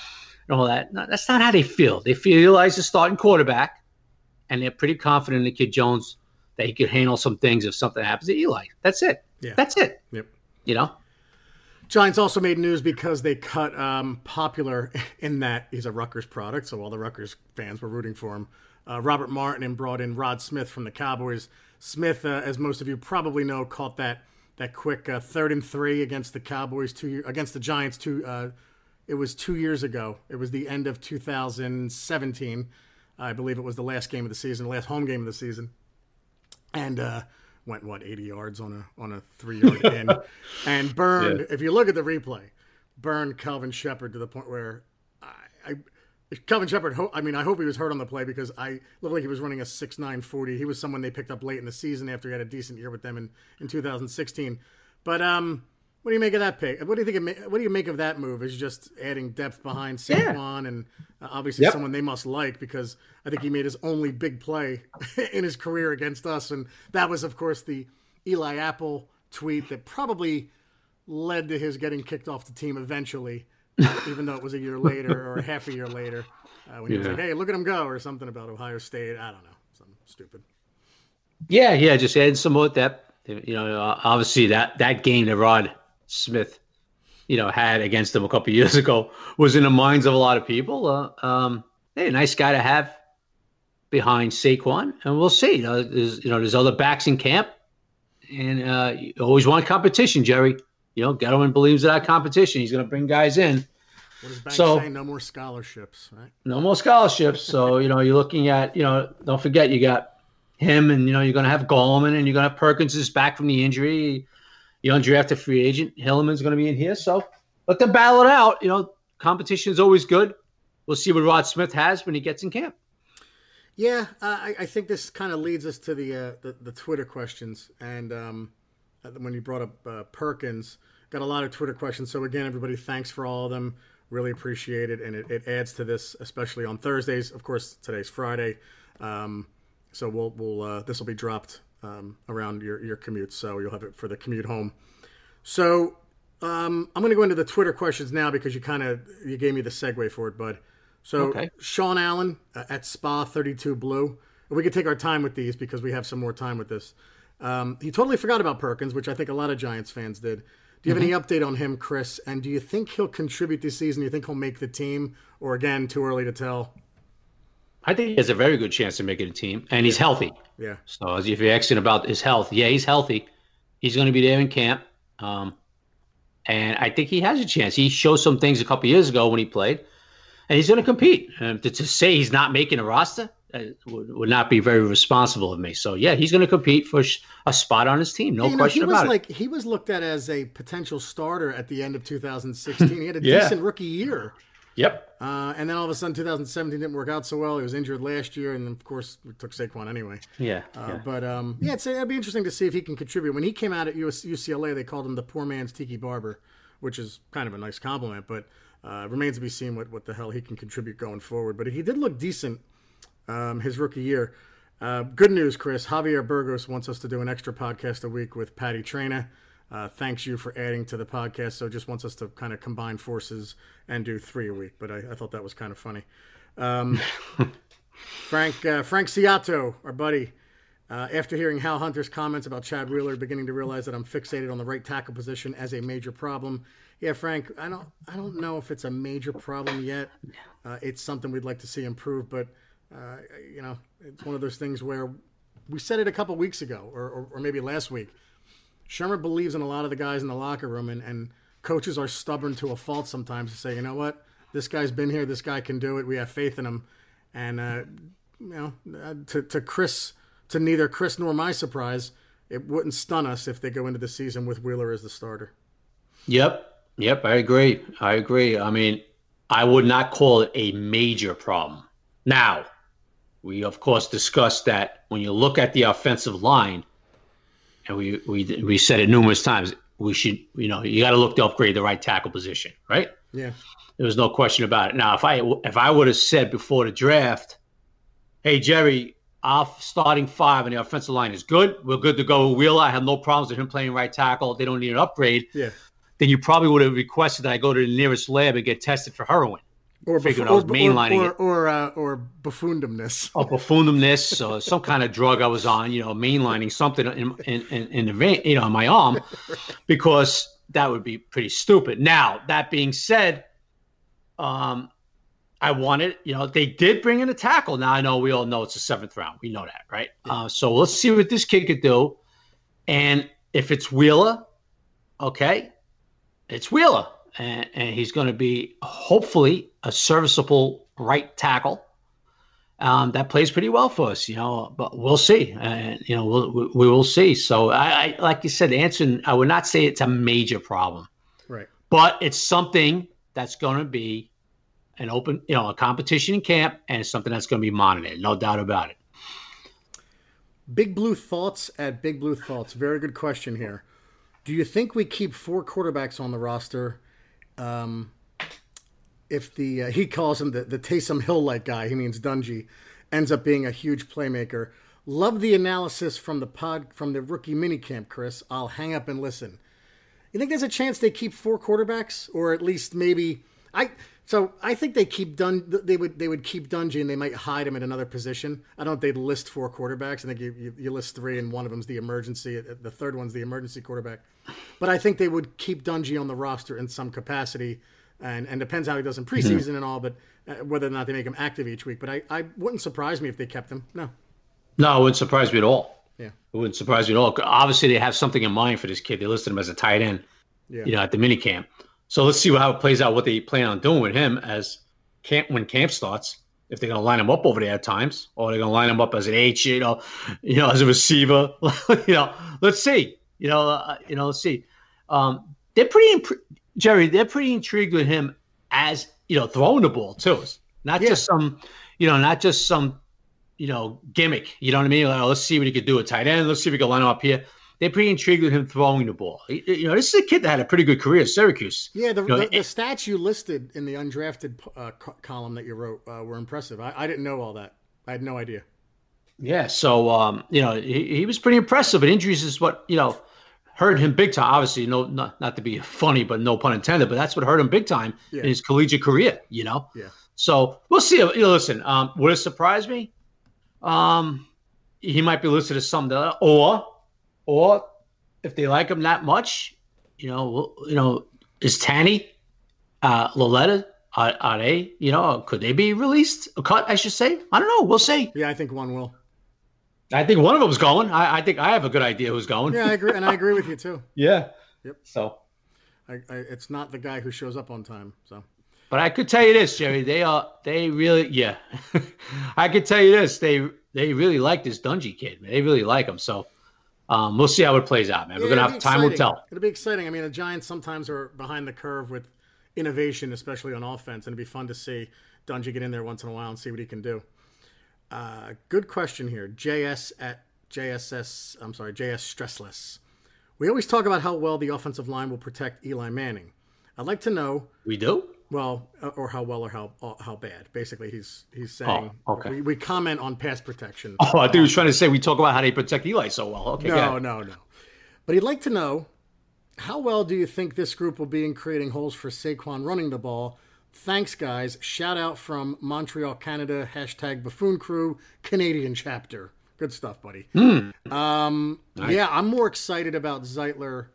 [0.47, 0.93] and all that.
[0.93, 2.01] No, that's not how they feel.
[2.01, 3.83] They feel Eli's a starting quarterback,
[4.49, 6.17] and they're pretty confident in the kid Jones
[6.57, 8.65] that he could handle some things if something happens to Eli.
[8.81, 9.23] That's it.
[9.41, 9.53] Yeah.
[9.55, 10.01] That's it.
[10.11, 10.25] Yep.
[10.65, 10.91] You know.
[11.87, 16.67] Giants also made news because they cut um, popular in that he's a Rutgers product,
[16.67, 18.47] so all the Rutgers fans were rooting for him.
[18.89, 21.47] Uh, Robert Martin and brought in Rod Smith from the Cowboys.
[21.77, 24.23] Smith, uh, as most of you probably know, caught that
[24.57, 28.25] that quick uh, third and three against the Cowboys two against the Giants two.
[28.25, 28.49] Uh,
[29.07, 30.17] it was two years ago.
[30.27, 32.67] It was the end of 2017.
[33.17, 35.25] I believe it was the last game of the season, the last home game of
[35.25, 35.71] the season,
[36.73, 37.23] and uh,
[37.65, 40.09] went what 80 yards on a on a three yard in,
[40.65, 41.39] and burned.
[41.41, 41.45] Yeah.
[41.51, 42.49] If you look at the replay,
[42.97, 44.83] burned Calvin Shepard to the point where
[45.21, 45.33] I.
[45.65, 45.73] I
[46.45, 49.13] Calvin Shepard, I mean, I hope he was hurt on the play because I looked
[49.13, 50.57] like he was running a 6'9 40.
[50.57, 52.77] He was someone they picked up late in the season after he had a decent
[52.77, 54.59] year with them in, in 2016.
[55.03, 55.63] But um,
[56.03, 56.81] what do you make of that pick?
[56.87, 57.37] What do you think?
[57.39, 58.43] Of, what do you make of that move?
[58.43, 60.85] Is just adding depth behind Saquon and
[61.21, 61.73] uh, obviously Yep.
[61.73, 62.95] someone they must like because
[63.25, 64.83] I think he made his only big play
[65.33, 67.87] in his career against us, and that was, of course, the
[68.27, 70.51] Eli Apple tweet that probably
[71.07, 73.45] led to his getting kicked off the team eventually,
[74.07, 76.25] even though it was a year later or half a year later
[76.69, 79.17] uh, when he was like, "Hey, look at him go," or something about Ohio State.
[79.17, 80.41] I don't know, something stupid.
[81.47, 83.11] Yeah, yeah, just adding some more depth.
[83.25, 85.71] You know, obviously that that game that Rod
[86.07, 86.59] Smith,
[87.27, 90.17] you know, had against them a couple years ago was in the minds of a
[90.17, 90.87] lot of people.
[90.87, 91.63] Uh, um,
[91.95, 92.95] hey, nice guy to have
[93.89, 95.55] behind Saquon, and we'll see.
[95.57, 97.49] You know, there's you know there's other backs in camp,
[98.31, 100.57] and uh, you always want competition, Jerry.
[100.99, 102.59] You know, Gettleman believes in that competition.
[102.61, 103.65] He's going to bring guys in.
[104.21, 104.89] What does Banks So- say?
[104.89, 106.29] No more scholarships, right?
[106.43, 107.41] no more scholarships.
[107.41, 110.09] So, you know, you're looking at, you know, don't forget you got
[110.57, 112.95] him and, you know, you're going to have Gallman and you're going to have Perkins
[112.95, 114.27] is back from the injury.
[114.81, 116.95] The undrafted free agent, Hilliman's going to be in here.
[116.95, 117.25] So
[117.67, 118.61] let them battle it out.
[118.61, 120.33] You know, competition is always good.
[120.85, 122.75] We'll see what Rod Smith has when he gets in camp.
[123.77, 126.71] Yeah, uh, I, I think this kind of leads us to the, uh, the the
[126.73, 128.51] Twitter questions, and um,
[129.17, 130.77] when you brought up uh, Perkins,
[131.09, 132.11] got a lot of Twitter questions.
[132.11, 133.75] So again, everybody, thanks for all of them.
[134.09, 137.31] Really appreciate it, and it, it adds to this, especially on Thursdays.
[137.31, 138.57] Of course, today's Friday,
[138.99, 139.45] um,
[139.91, 143.71] so we'll we'll uh, this will be dropped um, around your your commute, so you'll
[143.71, 144.73] have it for the commute home.
[145.43, 145.97] So
[146.41, 149.37] um, I'm going to go into the Twitter questions now because you kind of you
[149.37, 150.57] gave me the segue for it, bud.
[151.03, 151.49] So Okay.
[151.59, 154.17] Sean Allen uh, at Spa 32 Blue.
[154.49, 156.69] And we could take our time with these because we have some more time with
[156.69, 156.93] this.
[157.39, 160.43] Um, he totally forgot about Perkins, which I think a lot of Giants fans did.
[160.81, 162.19] Do you have any update on him, Chris?
[162.25, 164.01] And do you think he'll contribute this season?
[164.01, 165.15] Do you think he'll make the team?
[165.41, 166.73] Or again, too early to tell?
[167.83, 169.97] I think he has a very good chance to make it a team, and he's
[169.97, 170.31] healthy.
[170.57, 170.75] Yeah.
[170.85, 173.27] So as if you're asking about his health, yeah, he's healthy.
[173.79, 174.83] He's going to be there in camp,
[175.19, 175.55] um,
[176.45, 177.75] and I think he has a chance.
[177.75, 179.79] He showed some things a couple years ago when he played,
[180.49, 181.29] and he's going to compete.
[181.39, 183.29] Um, to, to say he's not making a roster
[183.87, 185.73] would, would not be very responsible of me.
[185.73, 188.51] So yeah, he's going to compete for sh- a spot on his team, no You
[188.51, 189.09] know, question he was about it.
[189.09, 192.87] like he was looked at as a potential starter at the end of 2016.
[192.89, 193.39] He had a Yeah.
[193.41, 194.33] decent rookie year.
[194.75, 195.17] Yep.
[195.19, 197.57] Uh, and then all of a sudden, 2017 didn't work out so well.
[197.57, 200.19] He was injured last year, and of course, we took Saquon anyway.
[200.37, 200.61] Yeah.
[200.77, 201.01] Uh, yeah.
[201.03, 203.33] But um, yeah, it's, it'd be interesting to see if he can contribute.
[203.33, 206.39] When he came out at US, UCLA, they called him the poor man's Tiki Barber,
[206.79, 208.25] which is kind of a nice compliment.
[208.27, 208.47] But
[208.85, 211.57] uh, remains to be seen what, what the hell he can contribute going forward.
[211.57, 212.61] But he did look decent
[213.29, 214.33] um, his rookie year.
[214.81, 215.87] Uh, good news, Chris.
[215.87, 219.27] Javier Burgos wants us to do an extra podcast a week with Patty Traina.
[219.71, 221.53] Uh, thanks you for adding to the podcast.
[221.53, 223.55] So just wants us to kind of combine forces
[223.87, 224.73] and do three a week.
[224.79, 226.03] But I, I thought that was kind of funny.
[226.57, 226.99] Um,
[228.27, 230.31] Frank uh, Frank Ciato, our buddy,
[230.89, 234.51] uh, after hearing Hal Hunter's comments about Chad Wheeler, beginning to realize that I'm fixated
[234.51, 236.63] on the right tackle position as a major problem.
[237.01, 240.09] Yeah, Frank, I don't I don't know if it's a major problem yet.
[240.65, 242.47] Uh, it's something we'd like to see improve, but
[242.93, 243.17] uh,
[243.53, 245.11] you know, it's one of those things where
[245.67, 248.09] we said it a couple weeks ago, or, or, or maybe last week.
[248.89, 251.29] Shurmur believes in a lot of the guys in the locker room, and, and
[251.61, 255.09] coaches are stubborn to a fault sometimes to say, you know what, this guy's been
[255.09, 256.85] here, this guy can do it, we have faith in him.
[257.33, 257.81] And, uh,
[258.39, 260.13] you know, uh, to, to Chris,
[260.47, 262.11] to neither Chris nor my surprise,
[262.49, 265.53] it wouldn't stun us if they go into the season with Wheeler as the starter.
[266.25, 266.65] Yep.
[266.97, 267.25] Yep.
[267.25, 267.81] I agree.
[267.99, 268.57] I agree.
[268.57, 269.03] I mean,
[269.51, 271.83] I would not call it a major problem.
[272.25, 272.65] Now,
[273.43, 276.83] we of course discussed that when you look at the offensive line,
[277.87, 281.17] and we we we said it numerous times, we should you know you got to
[281.17, 283.09] look to upgrade the right tackle position, right?
[283.33, 283.51] Yeah.
[283.97, 284.95] There was no question about it.
[284.95, 287.57] Now, if I if I would have said before the draft,
[288.43, 291.75] "Hey Jerry, our starting five and the offensive line is good.
[291.83, 292.83] We're good to go with Wheeler.
[292.83, 294.55] I have no problems with him playing right tackle.
[294.55, 295.69] They don't need an upgrade." Yeah.
[296.17, 298.81] Then you probably would have requested that I go to the nearest lab and get
[298.81, 299.61] tested for heroin.
[300.09, 303.29] Or figured I was or, mainlining or, or, or, uh, or buffoondomness.
[303.35, 307.35] or buffoondomness or some kind of drug I was on, you know, mainlining something in
[307.45, 309.19] in, in, in the vein, you know, on my arm,
[309.87, 311.99] because that would be pretty stupid.
[311.99, 313.45] Now, that being said,
[314.39, 314.89] um,
[315.61, 317.77] I wanted, you know, they did bring in a tackle.
[317.77, 319.39] Now I know we all know it's the seventh round.
[319.41, 320.09] We know that, right?
[320.25, 322.17] Uh, so let's see what this kid could do.
[322.87, 324.43] And if it's Wheeler,
[325.19, 325.71] okay,
[326.47, 327.07] it's Wheeler.
[327.39, 331.83] And, and he's going to be hopefully a serviceable right tackle
[332.79, 334.73] um, that plays pretty well for us, you know.
[334.77, 337.33] But we'll see, and you know, we'll, we, we will see.
[337.35, 341.07] So I, I, like you said, answering, I would not say it's a major problem,
[341.47, 341.67] Right.
[341.89, 344.29] but it's something that's going to be
[344.97, 347.71] an open, you know, a competition in camp, and it's something that's going to be
[347.71, 348.97] monitored, no doubt about it.
[350.73, 352.73] Big Blue Thoughts at Big Blue Thoughts.
[352.73, 353.83] Very good question here.
[354.45, 356.99] Do you think we keep four quarterbacks on the roster?
[357.59, 358.11] Um,
[359.29, 362.67] if the uh, he calls him the, the Taysom Hill like guy, he means Dungey,
[363.11, 364.71] ends up being a huge playmaker.
[365.05, 368.43] Love the analysis from the pod from the rookie minicamp, Chris.
[368.49, 369.59] I'll hang up and listen.
[370.31, 373.91] You think there's a chance they keep four quarterbacks, or at least maybe I?
[374.29, 375.63] So I think they keep Dun.
[375.67, 378.61] They would they would keep Dungey and they might hide him at another position.
[378.77, 380.23] I don't think they'd list four quarterbacks.
[380.23, 382.61] I think you, you, you list three and one of them's the emergency.
[382.61, 384.19] The third one's the emergency quarterback.
[384.79, 387.79] But I think they would keep Dungey on the roster in some capacity,
[388.21, 389.99] and and depends how he does in preseason and all.
[389.99, 390.13] But
[390.47, 391.99] uh, whether or not they make him active each week.
[391.99, 393.83] But I, I wouldn't surprise me if they kept him.
[393.95, 394.11] No.
[394.77, 396.03] No, it wouldn't surprise me at all.
[396.19, 396.27] Yeah.
[396.27, 397.35] It wouldn't surprise me at all.
[397.41, 399.19] Obviously, they have something in mind for this kid.
[399.21, 400.23] They listed him as a tight end,
[400.69, 400.85] Yeah.
[400.85, 401.65] you know, at the mini camp.
[402.09, 403.15] So let's see how it plays out.
[403.15, 404.79] What they plan on doing with him as
[405.23, 406.37] camp when camp starts.
[406.69, 408.73] If they're going to line him up over there at times, or they're going to
[408.73, 410.01] line him up as an H, you know,
[410.43, 411.51] you know, as a receiver.
[412.07, 413.15] you know, let's see.
[413.39, 414.65] You know, uh, you know, let's see.
[415.09, 416.41] Um, they're pretty, impr-
[416.77, 417.07] Jerry.
[417.07, 418.35] They're pretty intrigued with him
[418.69, 420.43] as you know, throwing the ball too.
[420.83, 421.09] Not Yeah.
[421.09, 421.59] just some,
[421.97, 422.99] you know, not just some
[423.59, 424.55] you know, gimmick.
[424.61, 425.07] You know what I mean?
[425.07, 426.47] Like, oh, let's see what he could do at tight end.
[426.47, 427.45] Let's see if we can line him up here.
[427.79, 429.41] They're pretty intrigued with him throwing the ball.
[429.47, 431.89] You know, this is a kid that had a pretty good career at Syracuse.
[431.93, 435.15] Yeah, the, You know, the, it- the stats you listed in the undrafted uh, co-
[435.21, 436.81] column that you wrote uh, were impressive.
[436.81, 437.75] I, I didn't know all that.
[438.07, 438.63] I had no idea.
[439.37, 442.01] Yeah, so um, you know, he, he was pretty impressive.
[442.01, 443.17] But injuries is what you know
[443.75, 444.53] hurt him big time.
[444.53, 447.07] Obviously, no, not not to be funny, but no pun intended.
[447.07, 448.41] But that's what hurt him big time Yeah.
[448.41, 449.39] in his collegiate career.
[449.47, 449.87] You know.
[449.95, 450.09] Yeah.
[450.35, 451.19] So we'll see.
[451.19, 453.13] You know, listen, um, would it surprise me?
[453.81, 454.47] Um,
[454.99, 456.85] he might be listed as something, that, or,
[457.49, 457.83] or
[458.43, 459.75] if they like him that much,
[460.19, 461.25] you know, you know,
[461.61, 462.27] is Tanney,
[463.01, 466.87] uh, Lauletta, are, are they, you know, could they be released, cut?
[466.87, 467.39] I should say.
[467.51, 467.87] I don't know.
[467.87, 468.31] We'll see.
[468.35, 469.15] Yeah, I think one will.
[470.13, 471.09] I think one of them's going.
[471.09, 472.75] I, I think I have a good idea who's going.
[472.75, 474.03] Yeah, I agree, and I agree with you too.
[474.15, 474.49] yeah.
[474.83, 474.97] Yep.
[475.03, 475.39] So,
[476.07, 478.13] I, I, it's not the guy who shows up on time.
[478.25, 478.43] So
[478.91, 480.03] but I could tell you this, Jerry.
[480.03, 480.47] They are.
[480.63, 481.27] They really.
[481.29, 481.55] Yeah.
[482.57, 483.39] I could tell you this.
[483.39, 485.39] They they really like this Dungey kid.
[485.41, 486.17] They really like him.
[486.17, 486.47] So,
[487.09, 488.39] um, we'll see how it plays out, man.
[488.39, 489.43] We're gonna have time will tell.
[489.51, 490.07] It'll be exciting.
[490.07, 492.29] I mean, the Giants sometimes are behind the curve with
[492.75, 495.09] innovation, especially on offense, and it'd be fun to see
[495.47, 497.23] Dungey get in there once in a while and see what he can do.
[498.11, 499.47] Uh, good question here.
[499.47, 501.57] JS at JSS.
[501.61, 502.99] I'm sorry, JS Stressless.
[503.57, 506.51] We always talk about how well the offensive line will protect Eli Manning.
[506.97, 508.27] I'd like to know We do.
[508.51, 510.67] Well, uh, or how well or how uh, how bad.
[510.73, 512.49] Basically, he's he's saying Oh, okay.
[512.49, 514.15] we, we comment on pass protection.
[514.19, 516.27] Oh, I think he was trying to say we talk about how they protect Eli
[516.29, 516.67] so well.
[516.69, 516.87] Okay.
[516.87, 517.53] No, no, no.
[518.25, 519.07] But he'd like to know
[519.77, 523.09] how well do you think this group will be in creating holes for Saquon running
[523.09, 523.57] the ball?
[523.91, 524.77] Thanks, guys.
[524.81, 526.87] Shout out from Montreal, Canada.
[526.93, 529.51] Hashtag Buffoon Crew Canadian chapter.
[529.77, 530.47] Good stuff, buddy.
[531.09, 534.07] Um, Yeah, I'm more excited about Zeitler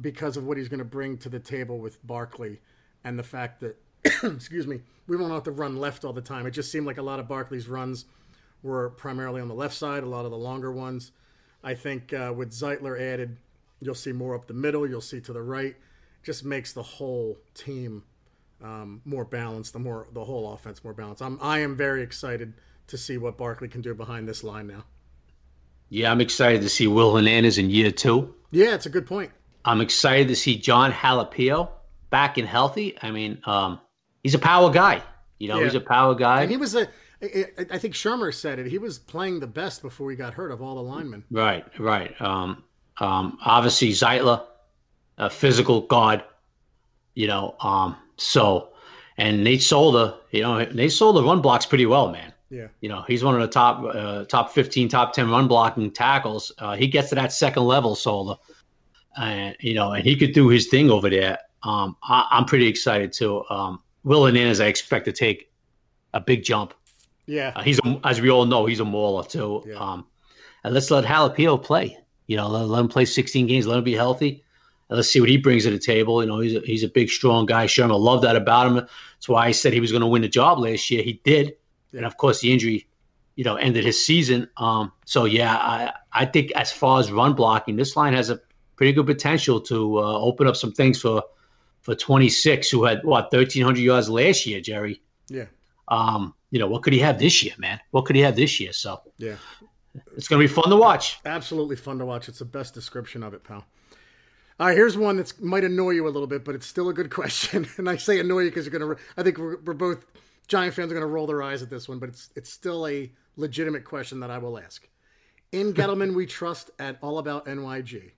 [0.00, 2.60] because of what he's going to bring to the table with Barkley
[3.04, 3.76] and the fact that,
[4.22, 6.46] excuse me, we won't have to run left all the time.
[6.46, 8.06] It just seemed like a lot of Barkley's runs
[8.62, 11.12] were primarily on the left side, a lot of the longer ones.
[11.62, 13.36] I think uh, with Zeitler added,
[13.80, 15.76] you'll see more up the middle, you'll see to the right.
[16.22, 18.02] Just makes the whole team
[18.62, 21.20] um, more balanced, the more the whole offense more balanced.
[21.22, 22.54] I'm I am very excited
[22.86, 24.84] to see what Barkley can do behind this line now.
[25.90, 28.34] Yeah, I'm excited to see Will Hernandez in year two.
[28.50, 29.32] Yeah, it's a good point.
[29.66, 31.68] I'm excited to see Jon Halapio
[32.14, 32.96] back and healthy.
[33.02, 33.80] I mean, um,
[34.22, 35.02] he's a power guy.
[35.40, 35.64] You know, Yeah.
[35.64, 36.42] he's a power guy.
[36.42, 36.86] And he was a.
[37.76, 38.66] I think Shurmur said it.
[38.66, 41.24] He was playing the best before he got hurt of all the linemen.
[41.30, 42.12] Right, right.
[42.20, 42.62] Um,
[42.98, 44.44] um, obviously Zeitler,
[45.18, 46.22] a physical guard,
[47.14, 47.56] you know.
[47.60, 48.68] Um, so,
[49.16, 52.32] and Nate Solder, you know, Nate Solder run blocks pretty well, man.
[52.50, 52.68] Yeah.
[52.80, 56.52] You know, he's one of the top, uh, top fifteen, top ten run blocking tackles.
[56.58, 58.36] Uh, he gets to that second level, Solder,
[59.16, 61.38] and you know, and he could do his thing over there.
[61.64, 63.44] Um, I, I'm pretty excited too.
[63.48, 65.50] Um, Will Hernandez, I expect to take
[66.12, 66.74] a big jump.
[67.26, 69.64] Yeah, uh, he's a, as we all know, he's a mauler too.
[69.66, 69.76] Yeah.
[69.76, 70.06] Um,
[70.62, 71.98] and let's let Jalapeno play.
[72.26, 74.44] You know, let, let, him play 16 games, let him be healthy,
[74.88, 76.22] and let's see what he brings to the table.
[76.22, 77.66] You know, he's a, he's a big, strong guy.
[77.66, 78.74] Shurmur, I love that about him.
[78.74, 81.02] That's why I said he was going to win the job last year.
[81.02, 81.56] He did,
[81.92, 81.98] yeah.
[81.98, 82.86] and of course, the injury,
[83.36, 84.48] you know, ended his season.
[84.58, 88.40] Um, so yeah, I I think as far as run blocking, this line has a
[88.76, 91.22] pretty good potential to uh, open up some things for
[91.84, 95.00] for 26, who had what 1,300 yards last year, Jerry.
[95.28, 95.44] Yeah.
[95.88, 97.78] Um, you know, what could he have this year, man?
[97.90, 98.72] What could he have this year?
[98.72, 99.36] So yeah,
[100.16, 101.18] it's going to be fun to watch.
[101.24, 102.28] Absolutely fun to watch.
[102.28, 103.64] It's the best description of it, pal.
[104.58, 106.94] All right, here's one that might annoy you a little bit, but it's still a
[106.94, 107.66] good question.
[107.76, 109.02] and I say annoy you because you're going to.
[109.16, 110.06] I think we're, we're both
[110.48, 112.86] Giant fans are going to roll their eyes at this one, but it's it's still
[112.86, 114.88] a legitimate question that I will ask.
[115.52, 118.12] In Gettleman, we trust at All About NYG.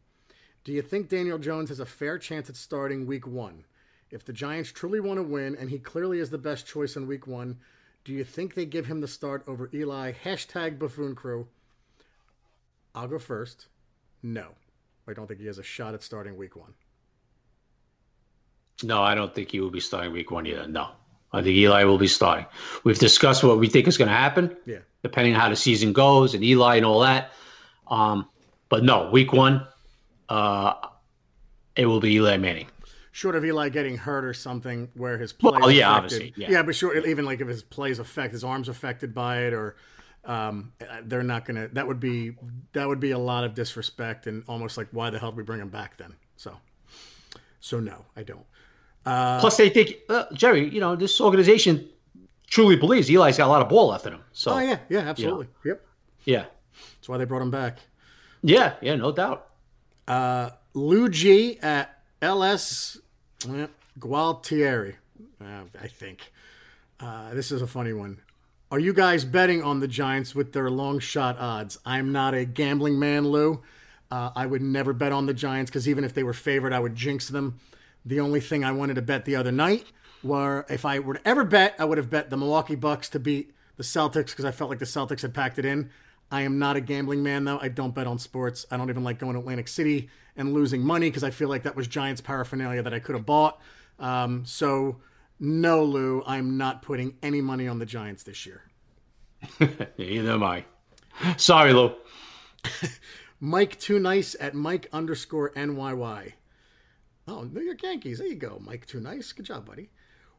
[0.67, 3.63] Do you think Daniel Jones has a fair chance at starting Week One?
[4.11, 7.07] If the Giants truly want to win, and he clearly is the best choice in
[7.07, 7.59] Week One,
[8.05, 10.11] do you think they give him the start over Eli?
[10.25, 11.47] Hashtag Buffoon Crew.
[12.97, 13.69] I'll go first.
[14.25, 14.57] No.
[15.07, 16.75] I don't think he has a shot at starting week one.
[18.83, 20.67] No, I don't think he will be starting week one either.
[20.67, 20.89] No.
[21.33, 22.47] I think Eli will be starting.
[22.83, 24.57] We've discussed what we think is going to happen.
[24.67, 24.79] Yeah.
[25.05, 27.31] Depending on how the season goes and Eli and all that.
[27.87, 28.29] Um,
[28.69, 29.65] but no, week one,
[30.29, 30.75] uh,
[31.75, 32.69] it will be Eli Manning.
[33.13, 35.59] Short of Eli getting hurt or something where his play.
[35.59, 36.17] Well, yeah, affected.
[36.17, 36.35] obviously.
[36.37, 36.51] Yeah.
[36.51, 39.77] yeah, but sure, even like if his plays affect his arms affected by it or
[40.27, 40.73] um,
[41.05, 41.69] they're not gonna.
[41.69, 42.37] That would be
[42.73, 45.45] that would be a lot of disrespect and almost like why the hell did we
[45.45, 46.15] bring him back then?
[46.37, 46.53] So,
[47.61, 48.45] so no, I don't.
[49.05, 50.69] Uh, Plus, they think uh, Jerry.
[50.69, 51.89] You know, this organization
[52.49, 54.23] truly believes Eli's got a lot of ball left in him.
[54.33, 55.77] So, oh yeah, yeah, absolutely, you know.
[55.77, 55.87] yep,
[56.25, 56.45] yeah.
[56.97, 57.79] That's why they brought him back.
[58.43, 59.49] Yeah, yeah, no doubt.
[60.07, 60.51] Uh,
[61.63, 62.99] at LS
[63.99, 64.95] Gualtieri,
[65.41, 66.33] uh, I think.
[66.99, 68.21] Uh, this is a funny one.
[68.71, 71.79] Are you guys betting on the Giants with their long shot odds?
[71.85, 73.63] I'm not a gambling man, Lou.
[74.11, 76.81] Uh, I would never bet on the Giants because even if they were favored, I
[76.81, 77.59] would jinx them.
[78.05, 79.85] The only thing I wanted to bet the other night
[80.23, 83.21] were if I were to ever bet, I would have bet the Milwaukee Bucks to
[83.21, 85.91] beat the Celtics because I felt like the Celtics had packed it in.
[86.31, 87.59] I am not a gambling man, though.
[87.61, 88.67] I don't bet on sports.
[88.71, 91.63] I don't even like going to Atlantic City and losing money because I feel like
[91.63, 93.61] that was Giants paraphernalia that I could have bought.
[93.99, 94.97] Um, so
[95.39, 98.63] no, Lou, I'm not putting any money on the Giants this year.
[99.99, 100.65] Neither am I.
[101.37, 101.95] Sorry, Lou.
[103.41, 106.33] Mike Too Nice at Mike underscore NYY.
[107.29, 108.19] Oh, New York Yankees.
[108.19, 109.33] There you go, Mike Too Nice.
[109.33, 109.91] Good job, buddy.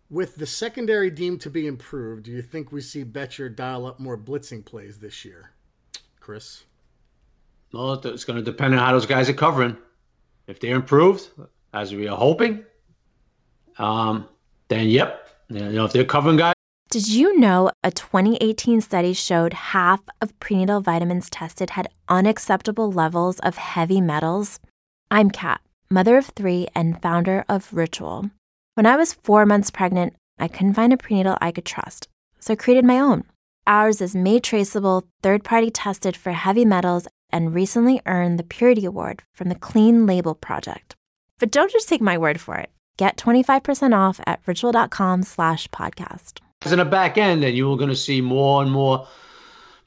[0.10, 4.00] With the secondary deemed to be improved, do you think we see Bettcher dial up
[4.00, 5.52] more blitzing plays this year?
[6.28, 6.66] Chris?
[7.72, 9.78] Well, it's going to depend on how those guys are covering.
[10.46, 11.30] If they're improved,
[11.74, 12.66] as we are hoping,
[13.78, 14.28] um,
[14.68, 15.30] then yep.
[15.48, 16.54] You know, if they're covering guys.
[16.90, 23.40] Did you know a 2018 study showed half of prenatal vitamins tested had unacceptable levels
[23.40, 24.60] of heavy metals?
[25.10, 28.32] I'm Kat, mother of three and founder of Ritual.
[28.74, 32.52] When I was four months pregnant, I couldn't find a prenatal I could trust, so
[32.52, 33.24] I created my own.
[33.68, 38.86] Ours is made traceable, third party tested for heavy metals, and recently earned the Purity
[38.86, 40.96] Award from the Clean Label Project.
[41.38, 42.72] But don't just take my word for it.
[42.96, 46.40] Get 25% off at ritual.com slash podcast.
[46.62, 49.06] As in the back end, and you were going to see more and more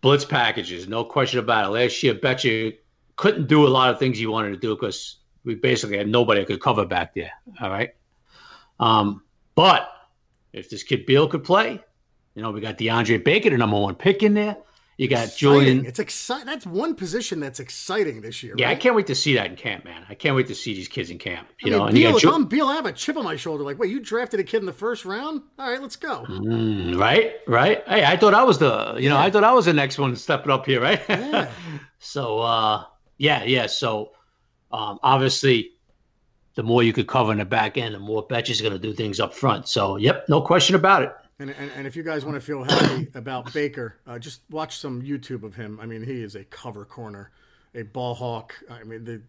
[0.02, 1.68] blitz packages, no question about it.
[1.70, 2.74] Last year, bet you
[3.16, 6.42] couldn't do a lot of things you wanted to do because we basically had nobody
[6.42, 7.32] that could cover back there.
[7.62, 7.94] All right.
[8.78, 9.22] Um,
[9.54, 9.88] but
[10.52, 11.82] if this kid Beal could play,
[12.34, 14.56] you know, we got DeAndre Baker, the number one pick in there.
[14.96, 15.38] You got exciting.
[15.38, 15.86] Julian.
[15.86, 16.44] It's exciting.
[16.44, 18.54] That's one position that's exciting this year.
[18.58, 18.76] Yeah, right?
[18.76, 20.04] I can't wait to see that in camp, man.
[20.10, 21.48] I can't wait to see these kids in camp.
[21.62, 23.36] You I know, mean, Beal, if Ju- I'm Beal, I have a chip on my
[23.36, 23.64] shoulder.
[23.64, 25.40] Like, wait, you drafted a kid in the first round?
[25.58, 26.26] All right, let's go.
[26.28, 27.82] Mm, right, right.
[27.88, 30.14] Hey, I thought I was the, you know, I thought I was the next one
[30.16, 31.00] stepping up here, right?
[31.08, 31.50] Yeah.
[31.98, 32.84] so, uh,
[33.16, 33.68] yeah, yeah.
[33.68, 34.12] So,
[34.70, 35.70] um, obviously,
[36.56, 38.92] the more you could cover in the back end, the more Bettcher's going to do
[38.92, 39.66] things up front.
[39.66, 41.12] So, yep, no question about it.
[41.40, 44.76] And, and, and, if you guys want to feel happy about Baker, uh, just watch
[44.76, 45.80] some YouTube of him.
[45.80, 47.30] I mean, he is a cover corner,
[47.74, 48.54] a ball hawk.
[48.70, 49.22] I mean, the,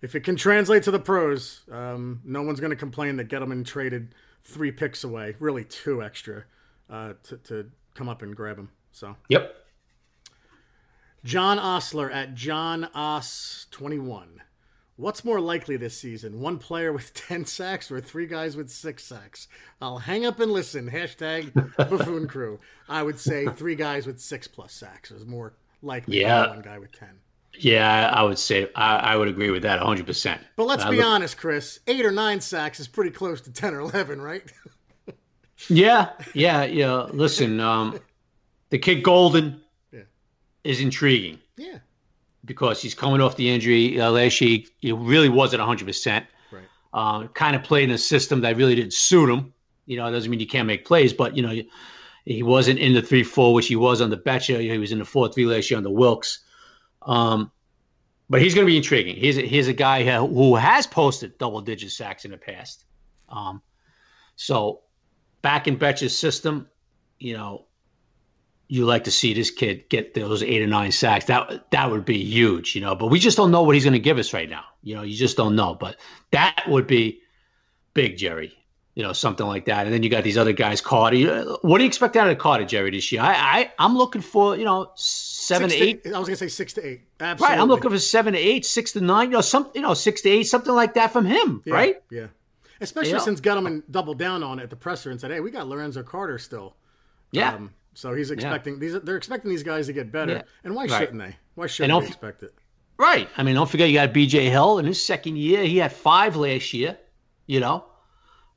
[0.00, 3.66] if it can translate to the pros, um, no one's going to complain that Gettleman
[3.66, 6.44] traded three picks away, really two extra,
[6.88, 8.70] uh, to, to come up and grab him.
[8.92, 9.54] So, yep.
[11.22, 14.40] John Osler at John Os 21.
[14.96, 16.40] What's more likely this season?
[16.40, 19.46] One player with 10 sacks or three guys with six sacks?
[19.80, 20.90] I'll hang up and listen.
[20.90, 22.58] Hashtag buffoon crew.
[22.88, 26.42] I would say three guys with six plus sacks is more likely yeah.
[26.42, 27.08] than one guy with 10.
[27.58, 30.38] Yeah, I would say I, I would agree with that 100%.
[30.56, 31.80] But let's be look- honest, Chris.
[31.86, 34.42] Eight or nine sacks is pretty close to 10 or 11, right?
[35.68, 37.04] Yeah, yeah, yeah.
[37.12, 37.98] Listen, um,
[38.68, 40.02] the kid Golden Yeah.
[40.64, 41.78] is intriguing Yeah.
[42.46, 44.60] Because he's coming off the injury uh, last year.
[44.78, 46.26] He really wasn't 100%.
[46.50, 46.62] Right.
[46.94, 49.52] Uh, kind of played in a system that really didn't suit him.
[49.84, 51.54] You know, it doesn't mean you can't make plays, but, you know,
[52.24, 54.60] he wasn't in the 3 4, which he was on the Bettcher.
[54.60, 56.40] He was in the 4 3 last year on the Wilks.
[57.02, 57.52] Um,
[58.28, 59.16] but he's going to be intriguing.
[59.16, 62.84] He's a, he's a guy who has posted double digit sacks in the past.
[63.28, 63.62] Um,
[64.34, 64.82] so
[65.42, 66.68] back in Bettcher's system,
[67.20, 67.65] you know,
[68.68, 71.26] you like to see this kid get those eight or nine sacks.
[71.26, 72.94] That that would be huge, you know.
[72.94, 74.64] But we just don't know what he's going to give us right now.
[74.82, 75.74] You know, you just don't know.
[75.74, 75.96] But
[76.32, 77.20] that would be
[77.94, 78.52] big, Jerry.
[78.94, 79.84] You know, something like that.
[79.84, 81.44] And then you got these other guys, Carter.
[81.60, 83.20] What do you expect out of Carter, Jerry, this year?
[83.20, 86.06] I, I I'm looking for you know seven to eight.
[86.06, 87.02] I was gonna say six to eight.
[87.20, 87.54] Absolutely.
[87.54, 89.28] Right, I'm looking for seven to eight, six to nine.
[89.28, 91.62] You know, some you know six to eight, something like that from him.
[91.64, 92.02] Yeah, Right?
[92.10, 92.26] Yeah.
[92.80, 93.24] Especially You know?
[93.24, 96.02] since Gettleman doubled down on it at the presser and said, "Hey, we got Lorenzo
[96.02, 96.74] Carter still."
[97.32, 97.54] Yeah.
[97.54, 99.00] Um, so he's expecting these.
[99.00, 100.32] They're expecting these guys to get better.
[100.34, 100.42] Yeah.
[100.64, 100.98] And why Right.
[101.00, 101.36] shouldn't they?
[101.54, 102.54] Why shouldn't they expect it?
[102.98, 103.28] Right.
[103.36, 105.64] I mean, don't forget you got BJ Hill in his second year.
[105.64, 106.98] He had five last year,
[107.46, 107.84] you know.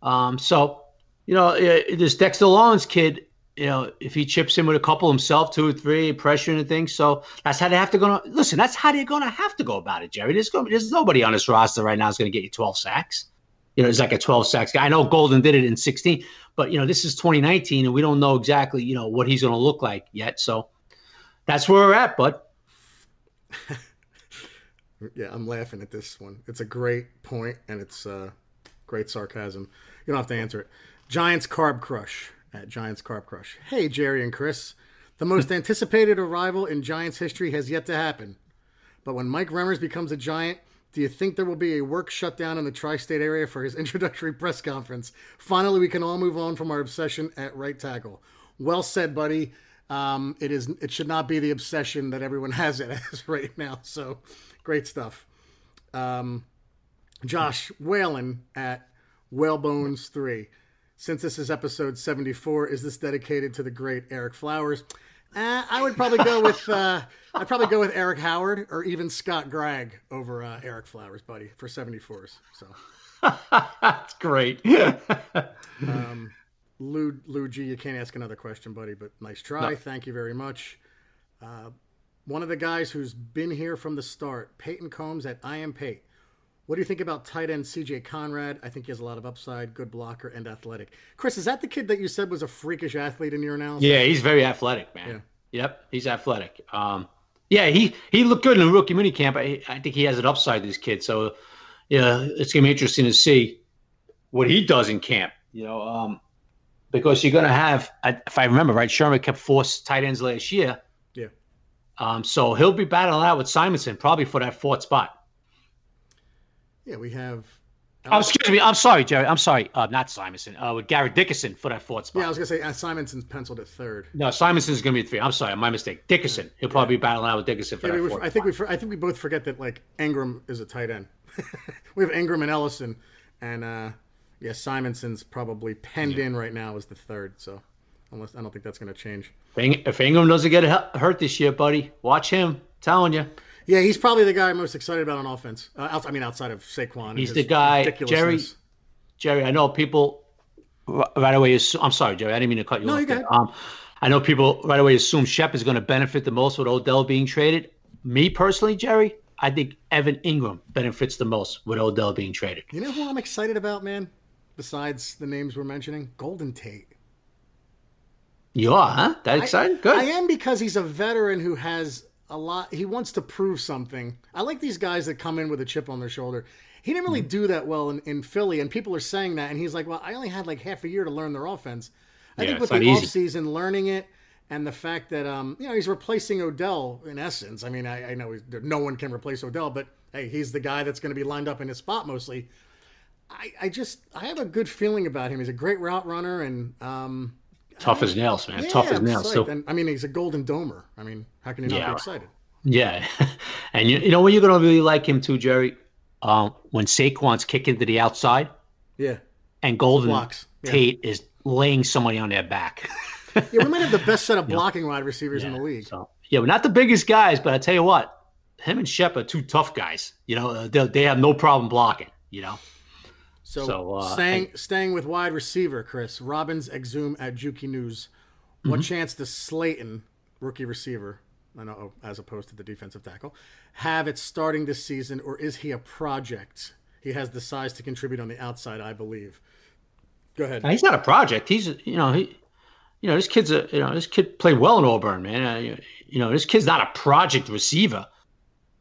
[0.02, 0.84] Um, so,
[1.26, 3.26] you know, uh, this Dexter Lawrence kid,
[3.56, 6.68] you know, if he chips in with a couple himself, two or three, pressure and
[6.68, 6.94] things.
[6.94, 8.22] So that's how they have to go.
[8.26, 10.34] Listen, that's how they're going to have to go about it, Jerry.
[10.34, 12.78] There's, going, there's nobody on this roster right now is going to get you 12
[12.78, 13.26] sacks.
[13.76, 14.86] You know, it's like a 12 sacks guy.
[14.86, 16.24] I know Golden did it in 16,
[16.56, 19.42] but, you know, this is 2019 and we don't know exactly, you know, what he's
[19.42, 20.40] going to look like yet.
[20.40, 20.68] So
[21.46, 22.40] that's where we're at, bud.
[25.16, 26.44] Yeah, I'm laughing at this one.
[26.48, 28.32] It's a great point and it's uh,
[28.86, 29.70] great sarcasm.
[30.06, 30.68] You don't have to answer it.
[31.08, 33.58] Giants Carb Crush at Giants Carb Crush.
[33.70, 34.74] Hey, Jerry and Chris.
[35.18, 38.36] The most anticipated arrival in Giants history has yet to happen.
[39.06, 40.60] But when Mike Remmers becomes a Giant,
[40.92, 43.64] do you think there will be a work shutdown in the tri state area for
[43.64, 45.12] his introductory press conference?
[45.38, 48.22] Finally, we can all move on from our obsession at right tackle.
[48.60, 49.54] Well said, buddy.
[49.90, 50.70] Um, it is.
[50.82, 53.80] It should not be the obsession that everyone has it as right now.
[53.82, 54.20] So,
[54.64, 55.26] great stuff.
[55.94, 56.46] Um,
[57.26, 58.88] Josh Whalen at
[59.32, 60.48] Whalebones Three.
[60.98, 64.84] Since this is episode seventy-four, is this dedicated to the great Ereck Flowers?
[65.36, 67.02] Uh, I would probably go with uh,
[67.34, 71.52] I'd probably go with Eric Howard or even Scott Gragg over uh, Ereck Flowers, buddy,
[71.58, 72.38] for 74s.
[72.54, 72.68] So
[73.82, 74.66] That's great.
[75.88, 76.32] um,
[76.80, 79.72] Lou Lou G, you can't ask another question, buddy, but nice try.
[79.72, 79.76] No.
[79.76, 80.80] Thank you very much.
[81.42, 81.72] Uh,
[82.26, 85.74] one of the guys who's been here from the start, Peyton Combs at I am
[85.74, 86.04] Pate.
[86.70, 88.60] What do you think about tight end CJ Conrad?
[88.62, 90.92] I think he has a lot of upside, good blocker, and athletic.
[91.18, 93.90] Chris, is that the kid that you said was a freakish athlete in your analysis?
[93.90, 95.24] yeah, he's very athletic, man.
[95.52, 96.64] Yep, he's athletic.
[96.72, 97.08] Um,
[97.50, 99.36] yeah, he he looked good in the rookie mini camp.
[99.36, 101.02] I, I think he has an upside, this kid.
[101.02, 101.34] So,
[101.90, 103.62] yeah, it's gonna be interesting to see
[104.30, 105.34] what he does in camp.
[105.54, 106.22] You know, um,
[106.92, 110.80] because you're gonna have, if I remember right, Shurmur kept four tight ends last year.
[111.16, 111.30] Yeah.
[111.98, 115.19] Um, so he'll be battling out with Simonson probably for that fourth spot.
[116.86, 117.46] Yeah, we have.
[118.06, 118.62] Oh, excuse me.
[118.62, 119.26] I'm sorry, Jerry.
[119.26, 119.70] I'm sorry.
[119.74, 120.56] Uh, not Simonson.
[120.56, 122.22] Uh, with Garrett Dickerson for that fourth spot.
[122.22, 124.08] Yeah, I was gonna say uh, Simonson's penciled at third.
[124.14, 125.20] No, Simonson's going to be three.
[125.20, 126.08] I'm sorry, my mistake.
[126.08, 126.50] Dickerson.
[126.60, 128.52] He'll probably be battling out with Dickerson for Yeah, that we, fourth I think we
[128.54, 128.70] spot.
[128.70, 131.08] I think we I think we both forget that like Engram is a tight end.
[131.96, 132.96] we have Engram and Ellison,
[133.42, 133.90] and uh,
[134.40, 137.34] yeah, Simonson's probably penned in right now as the third.
[137.38, 137.62] So
[138.12, 139.34] unless I don't think that's going to change.
[139.56, 140.64] If Ing- Engram doesn't get
[140.96, 142.62] hurt this year, buddy, watch him.
[142.82, 143.26] Telling you,
[143.70, 145.70] Yeah, he's probably the guy I'm most excited about on offense.
[145.78, 147.20] Uh, outs- I mean, outside of Saquon.
[147.20, 148.56] He's the guy, ridiculousness.
[149.20, 149.44] Jerry.
[149.44, 150.24] I know people
[150.88, 151.54] right away.
[151.54, 152.34] Assume, I'm sorry, Jerry.
[152.34, 153.08] I didn't mean to cut you No, off.
[153.08, 153.24] you.
[153.30, 153.54] Um,
[154.02, 157.04] I know people right away assume Shep is going to benefit the most with Odell
[157.04, 157.70] being traded.
[158.04, 162.64] Me personally, Jerry, I think Evan Engram benefits the most with Odell being traded.
[162.72, 164.10] You know who I'm excited about, man?
[164.58, 166.88] Besides the names we're mentioning, Golden Tate.
[168.54, 169.16] You are, huh?
[169.26, 169.84] That excited?
[169.84, 169.96] Good.
[169.96, 172.74] I am because he's a veteran who has a lot.
[172.74, 174.18] He wants to prove something.
[174.34, 176.46] I like these guys that come in with a chip on their shoulder.
[176.82, 177.10] He didn't Mm-hmm.
[177.10, 179.52] really do that well in, in Philly, and people are saying that.
[179.52, 181.92] And he's like, "Well, I only had like half a year to learn their offense."
[182.38, 183.12] I Yeah, think with the not easy.
[183.12, 184.08] offseason, learning it,
[184.50, 187.64] and the fact that um, you know he's replacing Odell in essence.
[187.64, 190.84] I mean, I, I know no one can replace Odell, but hey, he's the guy
[190.84, 192.48] that's going to be lined up in his spot mostly.
[193.30, 195.40] I, I just I have a good feeling about him.
[195.40, 197.36] He's a great route runner, and um,
[197.80, 198.64] Tough as nails, man.
[198.64, 199.32] yeah, Tough as nails.
[199.32, 200.84] So And, I mean, he's a golden domer.
[200.98, 201.88] I mean, how can you not Yeah.
[201.88, 202.28] be excited?
[202.64, 203.06] Yeah,
[203.74, 205.76] and you, you know when you're gonna really like him too, Jerry,
[206.22, 208.50] um, when Saquon's kicking to the outside
[208.98, 209.18] Yeah.
[209.64, 210.72] and Golden Blocks, yeah.
[210.72, 212.90] Tate is laying somebody on their back.
[213.54, 215.86] Yeah, we might have the best set of blocking wide receivers in the league.
[215.88, 218.14] So yeah, we're not the biggest guys, but I tell you what,
[218.58, 220.14] him and Shep are two tough guys.
[220.26, 222.10] You know, uh, they they have no problem blocking.
[222.32, 222.60] You know,
[223.50, 228.10] So, So, uh, staying staying with wide receiver, Chris Robbins exhume at Juki News.
[228.60, 228.70] Mm-hmm.
[228.70, 230.04] What chance does Slayton,
[230.40, 231.22] rookie receiver,
[231.58, 233.34] I know as opposed to the defensive tackle,
[233.74, 236.76] have it starting this season, or is he a project?
[237.02, 239.42] He has the size to contribute on the outside, I believe.
[240.38, 240.64] Go ahead.
[240.68, 241.50] He's not a project.
[241.50, 242.38] He's you know he,
[243.02, 245.42] you know this kid's a you know this kid played well in Auburn, man.
[245.44, 248.06] Uh, you know this kid's not a project receiver.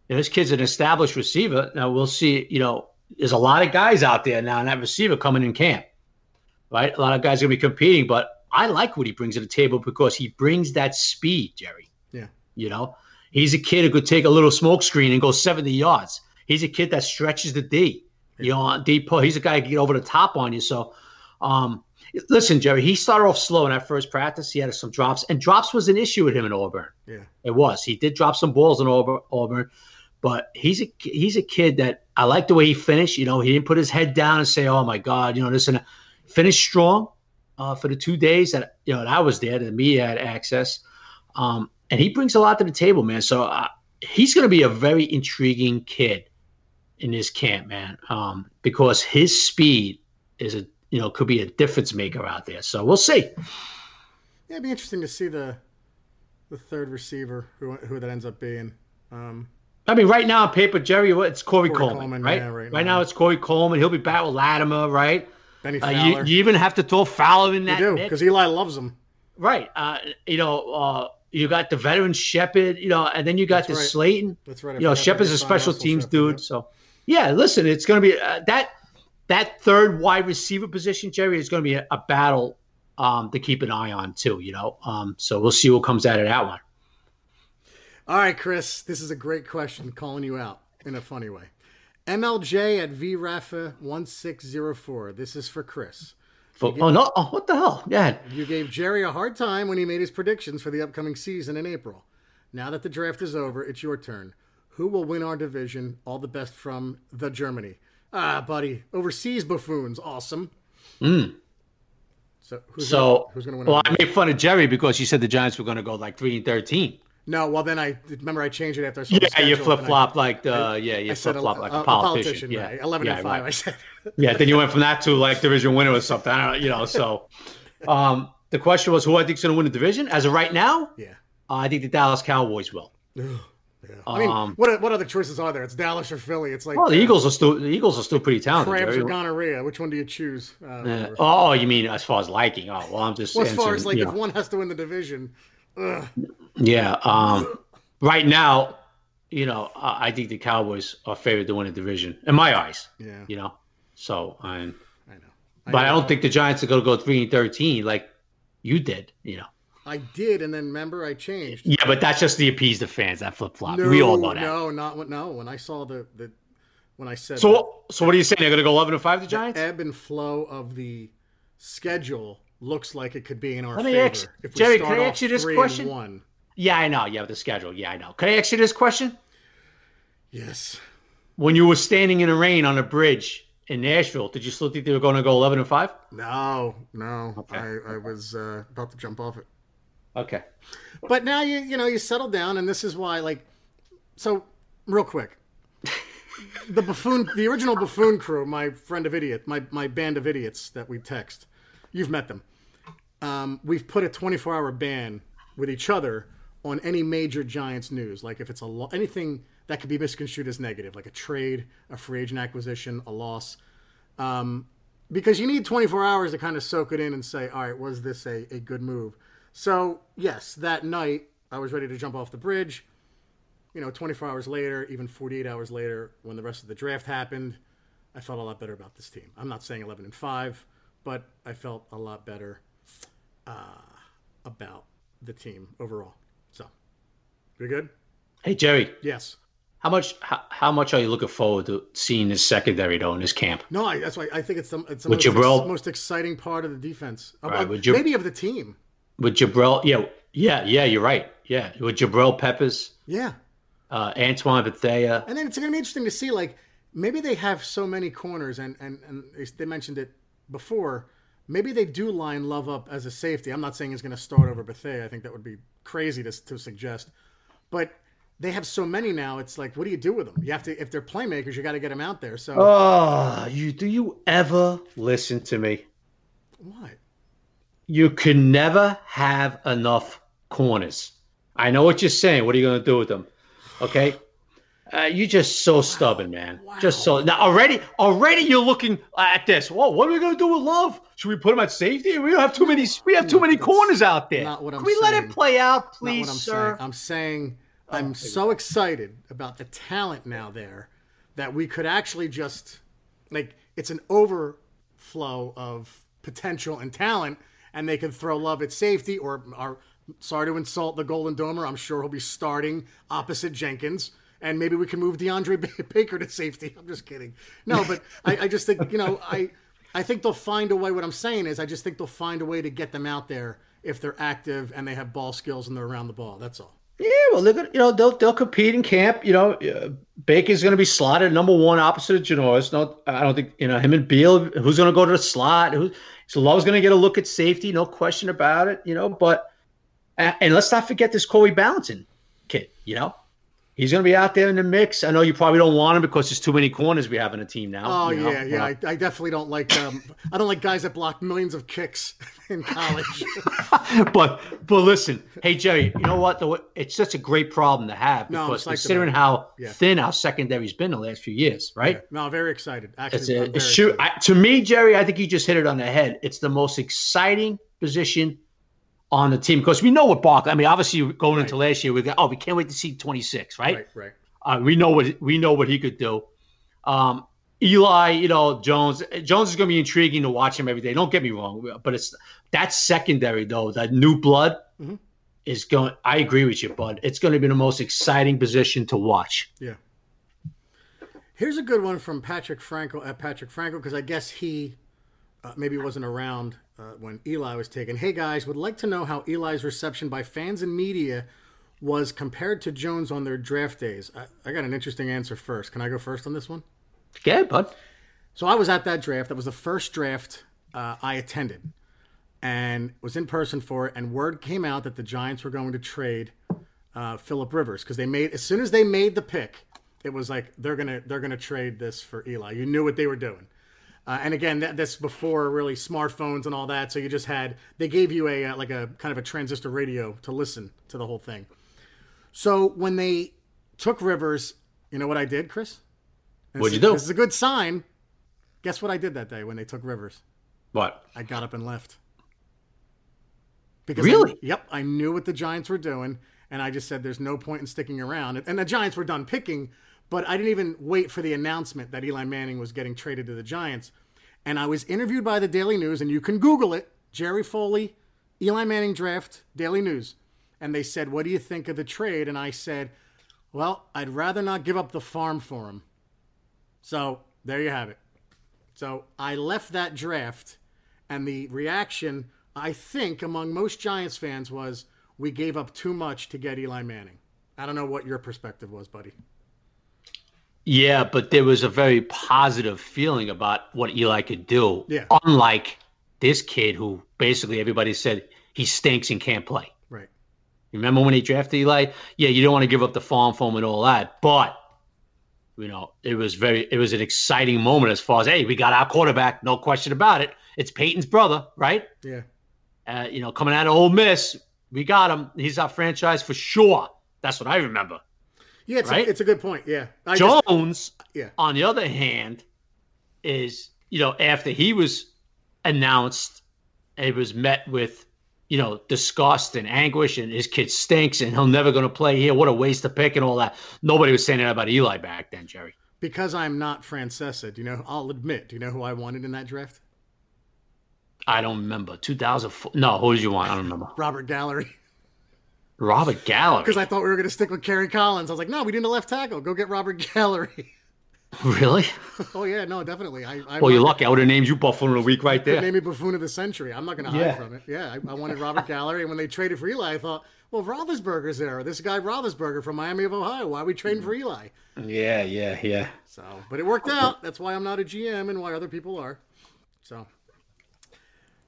[0.08, 1.72] You know, this kid's an established receiver.
[1.74, 2.46] Now we'll see.
[2.50, 5.52] You know, there's a lot of guys out there now in that receiver coming in
[5.52, 5.84] camp,
[6.70, 6.96] right?
[6.96, 9.40] A lot of guys are gonna be competing, but I like what he brings to
[9.40, 11.90] the table because he brings that speed, Jerry.
[12.12, 12.26] Yeah.
[12.54, 12.96] You know,
[13.30, 16.20] he's a kid who could take a little smoke screen and go 70 yards.
[16.46, 18.04] He's a kid that stretches the D.
[18.38, 19.18] You know, on deep pull.
[19.18, 20.60] He's a guy who can get over the top on you.
[20.60, 20.94] So,
[21.40, 21.82] um,
[22.30, 24.52] listen, Jerry, he started off slow in that first practice.
[24.52, 26.86] He had some drops, and drops was an issue with him in Auburn.
[27.06, 27.24] Yeah.
[27.42, 27.82] It was.
[27.82, 29.70] He did drop some balls in Auburn, Auburn,
[30.20, 33.18] but he's a he's a kid that I like the way he finished.
[33.18, 35.50] You know, he didn't put his head down and say, "Oh my God," you know,
[35.50, 35.80] this and.
[36.28, 37.08] Finished strong
[37.56, 39.58] uh, for the two days that you know that I was there.
[39.58, 40.80] The media had access,
[41.36, 43.22] um, and he brings a lot to the table, man.
[43.22, 43.68] So uh,
[44.02, 46.28] he's going to be a very intriguing kid
[46.98, 50.00] in this camp, man, um, because his speed
[50.38, 52.60] is a you know could be a difference maker out there.
[52.60, 53.30] So we'll see.
[54.48, 55.56] Yeah, it'd be interesting to see the
[56.50, 58.74] the third receiver who who that ends up being.
[59.10, 59.48] Um,
[59.88, 62.36] I mean, right now on paper, Jerry, what- it's Corey, Corey Coleman, Coleman, right?
[62.38, 62.96] yeah, right right now.
[62.96, 63.78] now it's Corey Coleman.
[63.78, 65.28] He'll be back with Latimer, right?
[65.62, 68.46] Bennie Uh, you, you even have to throw Fowler in You that do because Eli
[68.46, 68.96] loves him.
[69.36, 69.70] right?
[69.74, 73.66] Uh, you know, uh, you got the veteran Shepard, you know, and then you got
[73.66, 73.82] That's the right.
[73.82, 74.36] Slayton.
[74.46, 74.76] That's right.
[74.76, 76.34] I You know, Shepard's a special teams Shepard, dude.
[76.40, 76.44] yeah.
[76.44, 76.68] So,
[77.06, 78.70] yeah, listen, it's going to be uh, that
[79.28, 82.56] that third wide receiver position, Jerry, is going to be a, a battle
[82.96, 84.40] um, to keep an eye on too.
[84.40, 86.60] You know, um, so we'll see what comes out of that one.
[88.08, 89.92] All right, Chris, this is a great question.
[89.92, 91.42] Calling you out in a funny way.
[92.06, 95.14] MLJ at VRAFA1604.
[95.14, 96.14] This is for Chris.
[96.52, 97.12] For, oh no!
[97.14, 97.84] Oh, what the hell?
[97.86, 101.16] Yeah, You gave Jerry a hard time when he made his predictions for the upcoming
[101.16, 102.06] season in April.
[102.50, 104.32] Now that the draft is over, it's your turn.
[104.70, 105.98] Who will win our division?
[106.06, 107.74] All the best from the Germany.
[108.12, 110.50] Ah, buddy, overseas buffoons, awesome.
[112.40, 112.88] So who's.
[112.88, 113.66] So, gonna, who's going to win?
[113.66, 115.82] well, our I made fun of Jerry because he said the Giants were going to
[115.82, 116.98] go like three and thirteen.
[117.28, 119.80] No, well then I remember I changed it after I saw the Yeah, you flip
[119.84, 122.48] flop like the yeah, you flip flop like a, a politician.
[122.50, 122.74] right?
[122.76, 123.42] Yeah, Eleven yeah, and five.
[123.42, 123.46] right.
[123.48, 123.76] I said.
[124.16, 126.32] Yeah, then you went from that to like division winner or something.
[126.32, 126.84] I don't know, you know.
[126.86, 127.28] So,
[127.86, 130.08] um, the question was who I think is going to win the division.
[130.08, 131.08] As of right now, yeah.
[131.50, 132.92] uh, I think the Dallas Cowboys will.
[133.14, 133.24] Yeah.
[134.06, 135.62] I mean, Um, what what other choices are there?
[135.62, 136.50] It's Dallas or Philly.
[136.52, 138.72] It's like Well, the Eagles are still the Eagles are still pretty talented.
[138.72, 139.04] crabs Jerry.
[139.04, 139.62] or gonorrhea.
[139.62, 140.54] Which one do you choose?
[140.62, 142.70] Uh, Uh, oh, you mean as far as liking?
[142.70, 144.18] Oh, well, I'm just well, as far as like you if know.
[144.18, 145.32] one has to win the division.
[146.56, 146.96] Yeah.
[147.02, 147.58] Um,
[148.00, 148.76] right now,
[149.30, 152.58] you know, I I think the Cowboys are favored to win the division in my
[152.58, 152.88] eyes.
[152.98, 153.52] yeah, You know,
[153.94, 154.74] so I'm.
[155.10, 155.20] I know.
[155.66, 158.08] But I don't think the Giants are going to go three and thirteen like
[158.62, 159.12] you did.
[159.22, 159.46] You know.
[159.86, 161.64] I did, and then remember I changed.
[161.64, 163.20] Yeah, but that's just to appease the fans.
[163.20, 163.78] That flip flop.
[163.78, 164.40] No, we all know that.
[164.40, 165.28] no, not when no.
[165.28, 166.30] When I saw the the
[166.96, 168.38] when I said So, so what are you saying?
[168.40, 169.20] They're going to go eleven and five.
[169.20, 169.58] The the Giants.
[169.58, 171.10] ebb and flow of the
[171.56, 174.06] schedule looks like it could be in our Let me favor.
[174.10, 175.88] ask- if we Jerry, start can I ask you this question?
[175.88, 176.22] One.
[176.56, 177.06] Yeah, I know.
[177.06, 177.72] Yeah, the schedule.
[177.72, 178.12] Yeah, I know.
[178.14, 179.16] Can I ask you this question?
[180.30, 180.80] Yes.
[181.36, 184.68] When you were standing in the rain on a bridge in Nashville, did you still
[184.68, 185.90] think they were going to go eleven and five?
[186.10, 187.34] No, no.
[187.38, 187.56] Okay.
[187.56, 189.46] I, I was uh, about to jump off it.
[190.16, 190.42] Okay.
[191.08, 193.46] But now you you know you settle down, and this is why like
[194.16, 194.44] so
[194.86, 195.38] real quick.
[196.70, 200.70] The buffoon, the original buffoon crew, my friend of idiot, my my band of idiots
[200.70, 201.46] that we text.
[201.92, 202.42] You've met them.
[203.20, 205.22] Um, we've put a 24 hour ban
[205.56, 206.26] with each other
[206.64, 208.22] on any major Giants news.
[208.22, 211.66] Like if it's a lo- anything that could be misconstrued as negative, like a trade,
[211.90, 213.56] a free agent acquisition, a loss.
[214.18, 214.66] Um,
[215.10, 217.78] because you need 24 hours to kind of soak it in and say, all right,
[217.78, 219.16] was this a, a good move?
[219.52, 222.84] So, yes, that night I was ready to jump off the bridge.
[223.74, 227.06] You know, 24 hours later, even 48 hours later, when the rest of the draft
[227.06, 227.56] happened,
[228.14, 229.30] I felt a lot better about this team.
[229.36, 230.66] I'm not saying 11 and 5,
[231.08, 232.60] but I felt a lot better
[233.46, 233.52] uh,
[234.44, 234.84] about
[235.22, 236.12] the team overall.
[236.52, 236.66] So,
[237.58, 237.88] we good?
[238.42, 239.36] Hey Jerry, Yes.
[239.78, 243.22] how much how, how much are you looking forward to seeing this secondary though in
[243.22, 243.62] this camp?
[243.70, 246.36] No, I, that's why I think it's the, it's the With most, Jabril- most exciting
[246.36, 247.34] part of the defense.
[247.42, 248.76] Right, Jab- maybe of the team.
[249.18, 250.04] With Jabril, yeah,
[250.34, 251.32] yeah, yeah, you're right.
[251.46, 253.32] Yeah, with Jabril Peppers, Yeah.
[253.90, 255.24] uh, Antoine Bethea.
[255.26, 256.58] And then it's going to be interesting to see, like,
[256.92, 260.12] maybe they have so many corners, and, and, and they- they mentioned it
[260.50, 261.06] before.
[261.46, 263.50] Maybe they do line Love up as a safety.
[263.50, 265.04] I'm not saying he's going to start over Bethea.
[265.04, 267.10] I think that would be crazy to, to suggest.
[267.70, 267.92] But
[268.40, 269.38] they have so many now.
[269.38, 270.42] It's like, what do you do with them?
[270.44, 272.36] You have to, if they're playmakers, you got to get them out there.
[272.36, 275.84] So, Oh, you do you ever listen to me?
[276.58, 276.90] what?
[277.86, 280.20] You can never have enough
[280.50, 281.12] corners.
[281.56, 282.44] I know what you're saying.
[282.44, 283.26] What are you going to do with them?
[283.80, 284.14] Okay.
[284.92, 286.60] Uh, you're just so stubborn, man.
[286.80, 289.70] Just so now already, already you're looking at this.
[289.70, 291.00] Whoa, what are we gonna do with Love?
[291.16, 292.18] Should we put him at safety?
[292.18, 292.86] We don't have too many.
[293.04, 294.44] We have too many That's corners out there.
[294.44, 296.52] not what I'm Can we let it play out, Not please, what I'm sir?
[296.52, 296.76] saying.
[296.80, 297.58] I'm saying
[297.90, 300.88] I'm so excited about the talent now there
[301.36, 302.80] that we could actually just
[303.30, 307.38] like it's an overflow of potential and talent,
[307.74, 309.78] and they could throw love at safety or are
[310.20, 311.66] sorry to insult the Golden Domer.
[311.68, 314.12] I'm sure he'll be starting opposite Jenkins.
[314.40, 316.74] And maybe we can move DeAndre Baker to safety.
[316.78, 317.34] I'm just kidding.
[317.66, 319.50] No, but I, I just think you know I
[319.94, 320.90] I think they'll find a way.
[320.92, 323.28] What I'm saying is, I just think they'll find a way to get them out
[323.28, 326.38] there if they're active and they have ball skills and they're around the ball.
[326.38, 326.78] That's all.
[326.98, 329.24] Yeah, well, they're gonna, you know, they'll they'll compete in camp.
[329.24, 329.90] You know, uh,
[330.26, 332.72] Baker's going to be slotted number one opposite of Janoris.
[332.72, 334.44] No, I don't think you know him and Beal.
[334.46, 335.74] Who's going to go to the slot?
[335.74, 335.92] Who?
[336.26, 338.82] So Love's going to get a look at safety, no question about it.
[338.84, 339.52] You know, but
[340.16, 342.04] and and let's not forget this Corey Ballentine
[342.48, 342.68] kid.
[342.84, 343.14] You know,
[343.78, 345.04] he's going to be out there in the mix.
[345.04, 347.40] I know you probably don't want him because there's too many corners we have in
[347.40, 347.84] the team now.
[347.86, 348.30] Oh you know?
[348.30, 348.64] yeah, yeah.
[348.64, 349.74] I, I definitely don't like.
[349.78, 352.14] Um, I don't like guys that block millions of kicks
[352.50, 353.24] in college.
[354.12, 356.38] but but listen, hey Jerry, you know what?
[356.40, 359.72] Though it's such a great problem to have because psyched considering how Yeah.
[359.72, 362.02] thin our secondary's been the last few years, right?
[362.10, 362.92] no, very excited.
[362.98, 364.12] Actually, a, very shoot, excited.
[364.16, 364.96] I, to me, Jerry.
[364.96, 366.18] I think you just hit it on the head.
[366.22, 368.38] It's the most exciting position
[369.10, 370.52] on the team because we know what Barkley.
[370.52, 372.94] I mean, obviously going into last year, we got oh, we can't wait to see
[372.94, 373.74] 26, right?
[373.76, 374.12] right, right.
[374.42, 376.22] Uh, we know what we know what he could do.
[376.84, 377.26] Um,
[377.62, 379.02] Eli, you know Jones.
[379.24, 380.92] Jones is going to be intriguing to watch him every day.
[380.94, 382.14] Don't get me wrong, but it's
[382.52, 383.72] that secondary though.
[383.72, 384.98] That new blood Mhm.
[385.44, 385.92] is going.
[386.04, 387.00] I agree with you, bud.
[387.02, 389.50] It's going to be the most exciting position to watch.
[389.58, 389.74] Yeah.
[391.34, 394.74] Here's a good one from Patrick Franco at Patrick Franco because I guess he
[395.44, 397.96] uh, maybe wasn't around uh, when Eli was taken.
[397.96, 401.24] Hey guys, would like to know how Eli's reception by fans and media
[401.80, 404.10] was compared to Jones on their draft days.
[404.14, 405.72] I, I got an interesting answer first.
[405.72, 406.62] Can I go first on this one?
[407.24, 407.74] Yeah, bud.
[408.34, 409.28] So I was at that draft.
[409.28, 411.62] That was the first draft uh, I attended,
[412.42, 413.94] and was in person for it.
[413.96, 416.32] And word came out that the Giants were going to trade
[416.94, 419.56] uh, Philip Rivers because they made as soon as they made the pick,
[420.04, 422.52] it was like they're gonna they're gonna trade this for Eli.
[422.52, 423.46] You knew what they were doing.
[424.08, 426.90] Uh, and again, that, that's before really smartphones and all that.
[426.90, 429.68] So you just had they gave you a uh, like a kind of a transistor
[429.68, 431.44] radio to listen to the whole thing.
[432.32, 433.34] So when they
[433.76, 434.54] took Rivers,
[434.90, 435.76] you know what I did, Chris?
[436.54, 436.94] And What'd this- you do?
[436.94, 437.84] This is a good sign.
[438.62, 440.22] Guess what I did that day when they took Rivers?
[440.72, 441.04] What?
[441.14, 441.98] I got up and left.
[443.84, 444.32] Because Really?
[444.32, 446.18] I, yep, I knew what the Giants were doing,
[446.50, 448.42] and I just said there's no point in sticking around.
[448.46, 449.70] And the Giants were done picking,
[450.10, 453.34] but I didn't even wait for the announcement that Eli Manning was getting traded to
[453.34, 453.92] the Giants.
[454.44, 457.96] And I was interviewed by the Daily News, and you can Google it Jerry Foley,
[458.40, 460.14] Eli Manning draft, Daily News.
[460.60, 462.28] And they said, What do you think of the trade?
[462.28, 462.90] And I said,
[463.52, 465.82] Well, I'd rather not give up the farm for him.
[466.80, 467.98] So there you have it.
[468.74, 470.58] So I left that draft,
[471.10, 474.86] and the reaction, I think, among most Giants fans was,
[475.18, 477.18] We gave up too much to get Eli Manning.
[477.58, 479.12] I don't know what your perspective was, buddy.
[480.68, 484.84] Yeah, but there was a very positive feeling about what Eli could do.
[484.86, 485.06] Yeah.
[485.24, 485.78] Unlike
[486.20, 489.72] this kid who basically everybody said he stinks and can't play.
[489.88, 490.10] Right.
[490.72, 491.86] Remember when he drafted Eli?
[492.18, 494.60] Yeah, you don't want to give up the farm for him and all that, but
[495.56, 498.54] you know, it was very it was an exciting moment as far as hey, we
[498.54, 500.34] got our quarterback, no question about it.
[500.58, 501.88] It's Peyton's brother, right?
[502.04, 502.20] Yeah.
[502.86, 504.36] Uh, you know, coming out of Ole Miss,
[504.70, 505.30] we got him.
[505.34, 506.90] He's our franchise for sure.
[507.22, 508.00] That's what I remember.
[508.68, 509.06] Yeah, it's, Right?
[509.06, 509.64] a, it's a good point.
[509.66, 509.86] Yeah.
[510.06, 511.30] I just- Jones, yeah.
[511.38, 512.44] on the other hand,
[513.24, 515.06] is you know after he was
[515.64, 516.42] announced,
[516.96, 518.04] it was met with
[518.48, 522.20] you know disgust and anguish, and his kid stinks, and he'll never going to play
[522.20, 522.34] here.
[522.34, 523.56] What a waste of pick and all that.
[523.82, 525.74] Nobody was saying that about Eli back then, Jerry.
[526.00, 527.82] because I'm not Francesa, do you know?
[527.88, 529.80] I'll admit, do you know who I wanted in that draft?
[531.26, 532.72] I don't remember 2004.
[532.74, 533.50] No, who did you want?
[533.50, 533.88] I don't remember.
[533.96, 534.66] Robert Gallery.
[535.78, 536.62] Robert Gallery.
[536.62, 538.30] Because I thought we were going to stick with Kerry Collins.
[538.30, 539.40] I was like, no, we need a left tackle.
[539.40, 540.74] Go get Robert Gallery.
[541.44, 541.84] really?
[542.34, 543.24] oh yeah, no, definitely.
[543.24, 544.04] I, I Well, you're lucky.
[544.04, 545.60] I would have named you Buffoon of the Week right there.
[545.60, 546.72] Name me buffoon of the century.
[546.72, 547.34] I'm not going to hide Yeah.
[547.34, 547.62] from it.
[547.66, 550.62] Yeah, I, I wanted Robert Gallery, and when they traded for Eli, I thought, well,
[550.62, 551.62] if Roethlisberger's there.
[551.62, 553.48] This guy Roethlisberger from Miami of Ohio.
[553.48, 554.48] Why are we trading for Eli?
[554.82, 555.88] Yeah, yeah, yeah.
[556.06, 557.22] So, but it worked out.
[557.22, 559.18] That's why I'm not a GM, and why other people are.
[559.82, 560.06] So,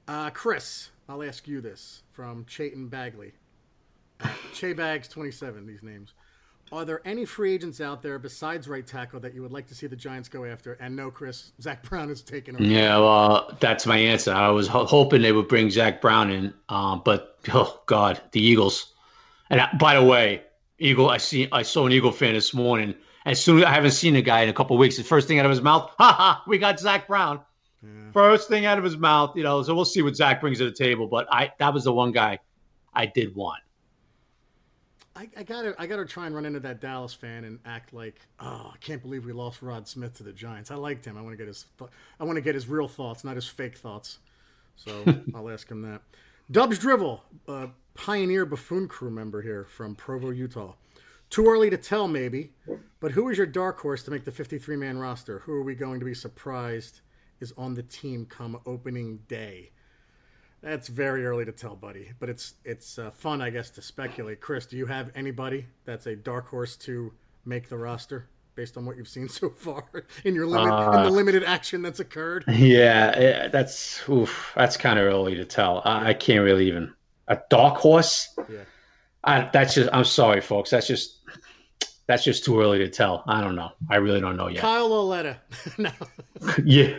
[0.06, 3.32] uh, Chris, I'll ask you this from Chayton Bagley,
[4.54, 5.66] Che Bags 27.
[5.66, 6.12] These names.
[6.72, 9.74] Are there any free agents out there besides right tackle that you would like to
[9.74, 10.74] see the Giants go after?
[10.74, 12.64] And no, Chris, Zach Brown is taken over.
[12.64, 14.32] Yeah, well, that's my answer.
[14.32, 18.40] I was ho- hoping they would bring Zach Brown in, um, but oh god, the
[18.40, 18.94] Eagles.
[19.50, 20.42] And I, by the way,
[20.78, 22.94] Eagle, I see, I saw an Eagle fan this morning.
[23.26, 25.40] As soon as I haven't seen a guy in a couple weeks, the first thing
[25.40, 27.40] out of his mouth, ha ha, we got Zach Brown.
[27.82, 28.12] Yeah.
[28.12, 29.62] First thing out of his mouth, you know.
[29.64, 31.08] So we'll see what Zach brings to the table.
[31.08, 32.38] But I, that was the one guy
[32.94, 33.60] I did want.
[35.20, 38.18] I, I, gotta I gotta try and run into that Dallas fan and act like
[38.38, 40.70] oh I can't believe we lost Rod Smith to the Giants.
[40.70, 41.18] I liked him.
[41.18, 41.66] I want to get his
[42.18, 44.18] I want to get his real thoughts, not his fake thoughts.
[44.76, 45.04] So
[45.34, 46.00] I'll ask him that.
[46.50, 50.72] Dubs Drivel, uh, pioneer buffoon crew member here from Provo, Utah.
[51.28, 52.50] Too early to tell, maybe,
[52.98, 55.40] but who is your dark horse to make the 53 man roster?
[55.40, 57.02] Who are we going to be surprised
[57.38, 59.70] is on the team come opening day?
[60.62, 62.12] That's very early to tell, buddy.
[62.18, 64.40] But it's it's uh, fun, I guess, to speculate.
[64.40, 67.12] Chris, do you have anybody that's a dark horse to
[67.44, 69.84] make the roster based on what you've seen so far
[70.24, 72.44] in your limit uh, in the limited action that's occurred?
[72.48, 75.82] Yeah, that's oof, that's kind of early to tell.
[75.84, 76.92] I, I, can't really even
[77.28, 78.28] a dark horse.
[78.48, 78.64] Yeah,
[79.24, 79.88] I, that's just.
[79.92, 80.70] I'm sorry, folks.
[80.70, 81.20] That's just
[82.06, 83.22] that's just too early to tell.
[83.28, 83.70] I don't know.
[83.88, 84.60] I really don't know yet.
[84.60, 85.38] Kyle Lauletta.
[85.78, 85.90] no.
[86.64, 86.98] yeah.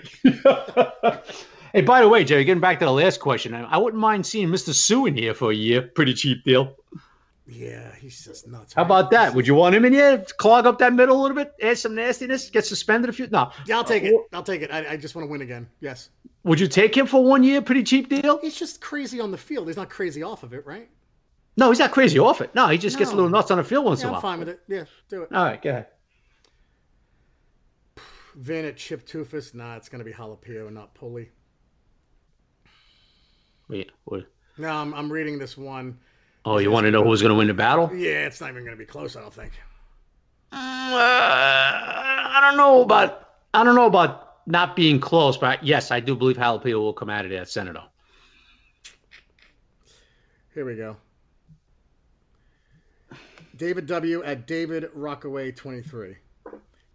[1.74, 4.50] Hey, by the way, Jerry, getting back to the last question, I, wouldn't mind seeing
[4.50, 4.74] Mr.
[4.74, 5.82] Suh in here for a year.
[5.82, 6.76] Pretty cheap deal.
[7.48, 8.74] Yeah, he's just nuts.
[8.74, 9.34] How about that?
[9.34, 10.26] Would you want him in here?
[10.38, 13.28] Clog up that middle a little bit, add some nastiness, get suspended a few?
[13.28, 13.52] No.
[13.66, 14.14] Yeah, I'll take it.
[14.14, 14.72] Uh, I'll take it.
[14.72, 15.68] I, I just want to win again.
[15.80, 16.10] Yes.
[16.44, 17.62] Would you take him for one year?
[17.62, 18.40] Pretty cheap deal?
[18.40, 19.68] He's just crazy on the field.
[19.68, 20.90] He's not crazy off of it, right?
[21.58, 22.54] No, he's not crazy off it.
[22.56, 23.00] No, he just no.
[23.00, 24.18] gets a little nuts on the field once yeah, in a while.
[24.18, 24.62] I'm fine with it.
[24.68, 25.34] Yeah, do it.
[25.34, 25.88] All right, go ahead.
[28.36, 29.54] Vin at Chip Tufus.
[29.54, 31.32] Nah, it's going to be Halapio, not Pulley.
[34.06, 34.26] What?
[34.58, 35.98] No, I'm, I'm reading this one.
[36.44, 37.90] Oh, you want to know who's going to win the battle?
[37.94, 39.16] Yeah, it's not even going to be close.
[39.16, 39.54] I don't think.
[40.52, 43.30] Mm, uh, I don't know about.
[43.54, 47.10] I don't know about not being close, but yes, I do believe Halapio will come
[47.10, 47.76] out of that center.
[50.54, 50.98] Here we go.
[53.56, 54.24] David W.
[54.24, 56.16] at David Rockaway 23.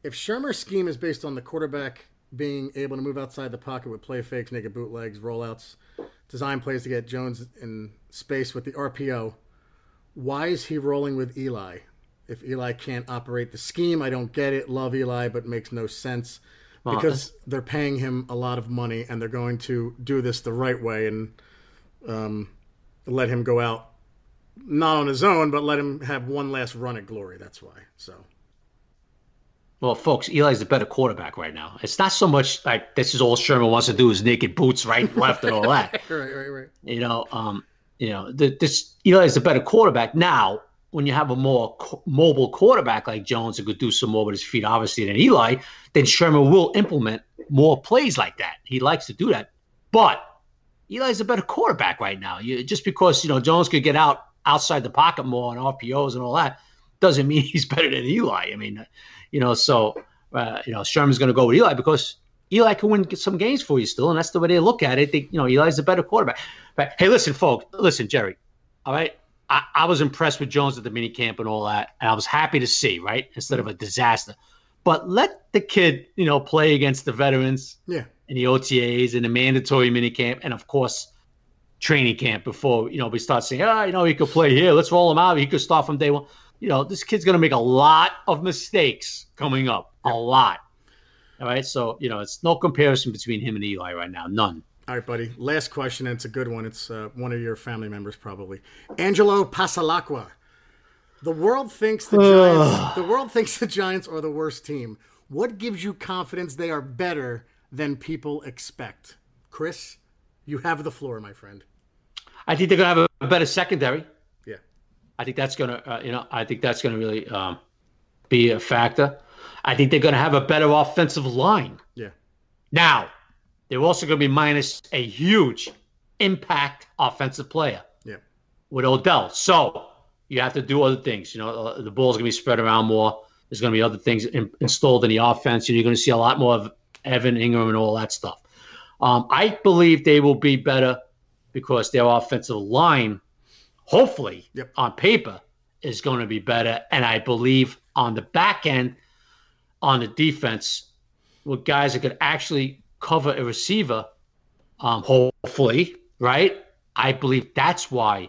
[0.03, 3.89] If Shurmur's scheme is based on the quarterback being able to move outside the pocket
[3.89, 5.77] with play fakes, naked bootlegs, rollouts,
[6.29, 9.35] design plays to get Jones in space with the RPO.
[10.15, 11.79] Why is he rolling with Eli?
[12.29, 14.69] If Eli can't operate the scheme, I don't get it.
[14.69, 16.41] Love Eli, but makes no sense
[16.85, 20.53] because they're paying him a lot of money and they're going to do this the
[20.53, 21.33] right way and
[22.09, 22.49] um,
[23.07, 23.91] let him go out
[24.65, 27.39] not on his own, but let him have one last run at glory.
[27.39, 27.75] That's why.
[27.97, 28.15] So.
[29.81, 31.79] Well, folks, Eli's the better quarterback right now.
[31.83, 34.87] It's not so much like this is all Shurmur wants to do is naked boots
[34.87, 36.01] right, left, and all that.
[36.09, 36.69] right, right, right.
[36.83, 37.63] You know, um,
[37.99, 40.61] you know, the, this Eli is the better quarterback now.
[40.91, 44.25] When you have a more co- mobile quarterback like Jones who could do some more
[44.25, 45.57] with his feet, obviously, than Eli,
[45.93, 47.21] then Shurmur will implement
[47.51, 48.57] more plays like that.
[48.65, 49.51] He likes to do that,
[49.93, 50.23] but
[50.91, 52.39] Eli's a better quarterback right now.
[52.39, 56.15] You, just because you know Jones could get out outside the pocket more on RPOs
[56.15, 56.61] and all that
[57.01, 58.51] doesn't mean he's better than Eli.
[58.53, 58.87] I mean
[59.37, 62.17] you know, so uh, you know Shurmur's going to go with Eli because
[62.51, 64.99] Eli can win some games for you still, and that's the way they look at
[64.99, 65.13] it.
[65.13, 66.39] They, you know, Eli's a better quarterback.
[66.75, 68.37] But hey, listen, folks, listen, Jerry.
[68.87, 69.15] All right,
[69.51, 72.15] I, I was impressed with Jones at the mini camp and all that, and I
[72.15, 74.35] was happy to see right instead of a disaster.
[74.85, 79.23] But let the kid, you know, play against the veterans, yeah, in the OTAs and
[79.23, 81.13] the mandatory mini camp, and of course
[81.79, 84.55] training camp before you know we start saying, ah, oh, you know, he could play
[84.55, 84.73] here.
[84.73, 85.37] Let's roll him out.
[85.37, 86.25] He could start from day one
[86.61, 90.61] you know, this kid's going to make a lot of mistakes coming up, a lot.
[91.41, 91.65] All right.
[91.65, 94.27] So, you know, it's no comparison between him and Eli right now.
[94.27, 94.63] None.
[94.89, 95.33] All right, buddy.
[95.37, 96.65] Last question, and it's a good one.
[96.65, 98.61] It's uh, one of your family members, probably.
[98.99, 100.29] Angelo Pasalacqua.
[101.23, 102.95] The world thinks the Giants.
[102.95, 104.97] the world thinks the Giants are the worst team.
[105.29, 109.17] What gives you confidence they are better than people expect?
[109.51, 109.97] Chris,
[110.45, 111.65] you have the floor, my friend.
[112.47, 114.07] I think they're going to have a better secondary.
[115.19, 117.59] I think that's going to, uh, you know, I think that's going to really um,
[118.29, 119.19] be a factor.
[119.65, 121.79] I think they're going to have a better offensive line.
[121.95, 122.11] Yeah.
[122.73, 123.09] Now,
[123.69, 125.71] they're also going to be minus a huge
[126.21, 127.83] impact offensive player.
[128.05, 128.17] Yeah.
[128.71, 129.89] With Odell, so
[130.29, 131.35] you have to do other things.
[131.35, 133.23] You know, uh, the ball's going to be spread around more.
[133.49, 136.01] There's going to be other things in, installed in the offense, and you're going to
[136.01, 136.73] see a lot more of
[137.05, 138.43] Evan Engram and all that stuff.
[139.01, 140.99] Um, I believe they will be better
[141.53, 143.21] because their offensive line
[143.87, 144.73] hopefully yep.
[144.77, 145.41] on paper
[145.83, 146.83] is going to be better.
[146.91, 148.97] And I believe on the back end,
[149.81, 150.93] on the defense,
[151.45, 154.05] with guys that could actually cover a receiver,
[154.81, 156.65] um, hopefully, right?
[156.95, 158.29] I believe that's why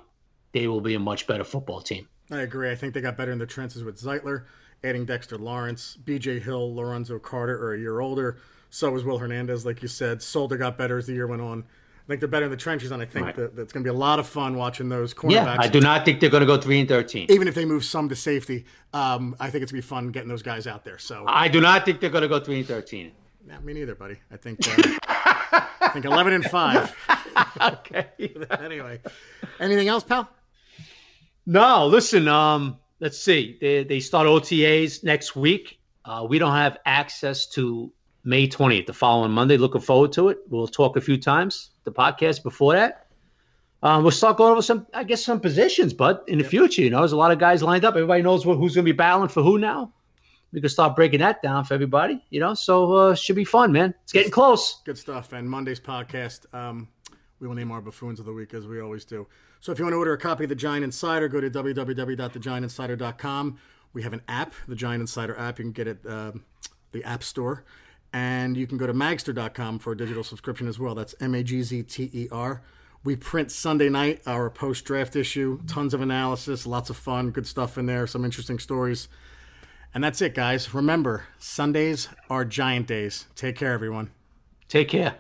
[0.54, 2.08] they will be a much better football team.
[2.32, 2.70] I agree.
[2.70, 4.46] I think they got better in the trenches with Zeitler,
[4.84, 6.40] adding Dexter Lawrence, B.J.
[6.40, 8.38] Hill, Lorenzo Carter are a year older.
[8.70, 10.22] So was Will Hernandez, like you said.
[10.22, 11.64] Solder got better as the year went on.
[12.08, 13.36] I think they're better in the trenches, and I think right.
[13.36, 15.32] that, that's going to be a lot of fun watching those cornerbacks.
[15.32, 17.30] Yeah, I do not think they're going to go three and thirteen.
[17.30, 20.08] Even if they move some to safety, um, I think it's going to be fun
[20.12, 20.98] getting those guys out there.
[21.00, 23.12] So I do not think they're going to go three and thirteen.
[23.46, 24.16] Yeah, me neither, buddy.
[24.32, 24.98] I think uh,
[25.82, 26.96] I think eleven and five.
[27.62, 28.08] okay.
[28.52, 29.02] anyway,
[29.60, 30.30] anything else, pal?
[31.46, 31.88] No.
[31.88, 32.30] Listen.
[32.30, 32.78] Um.
[33.02, 33.58] Let's see.
[33.60, 35.78] They they start OTAs next week.
[36.06, 37.92] Uh, we don't have access to
[38.24, 39.58] May 20th, the following Monday.
[39.58, 40.40] Looking forward to it.
[40.50, 43.08] We'll talk a few times, the podcast before that.
[43.82, 46.90] Um, we'll start going over some, I guess, some positions, but in the future, you
[46.90, 47.96] know, there's a lot of guys lined up.
[47.96, 49.94] Everybody knows what, who's going to be battling for who now.
[50.52, 52.54] We can start breaking that down for everybody, you know.
[52.54, 53.94] So uh, should be fun, man.
[54.04, 54.82] It's getting close.
[54.86, 55.34] Good stuff.
[55.34, 56.88] And Monday's podcast, um,
[57.40, 59.28] we will name our buffoons of the week as we always do.
[59.60, 63.58] So if you want to order a copy of the Giant Insider, go to www.thegiantinsider.com.
[63.94, 65.60] We have an app, the Giant Insider app.
[65.60, 66.32] You can get it uh,
[66.92, 67.66] the App Store.
[68.18, 70.96] And you can go to magzter.com for a digital subscription as well.
[70.96, 72.64] That's M A G Z T E R.
[73.04, 77.46] We print Sunday night our post draft issue, tons of analysis, lots of fun, good
[77.46, 79.08] stuff in there, some interesting stories.
[79.94, 80.74] And that's it, guys.
[80.74, 83.28] Remember, Sundays are giant days.
[83.36, 84.10] Take care, everyone.
[84.68, 85.16] Take care.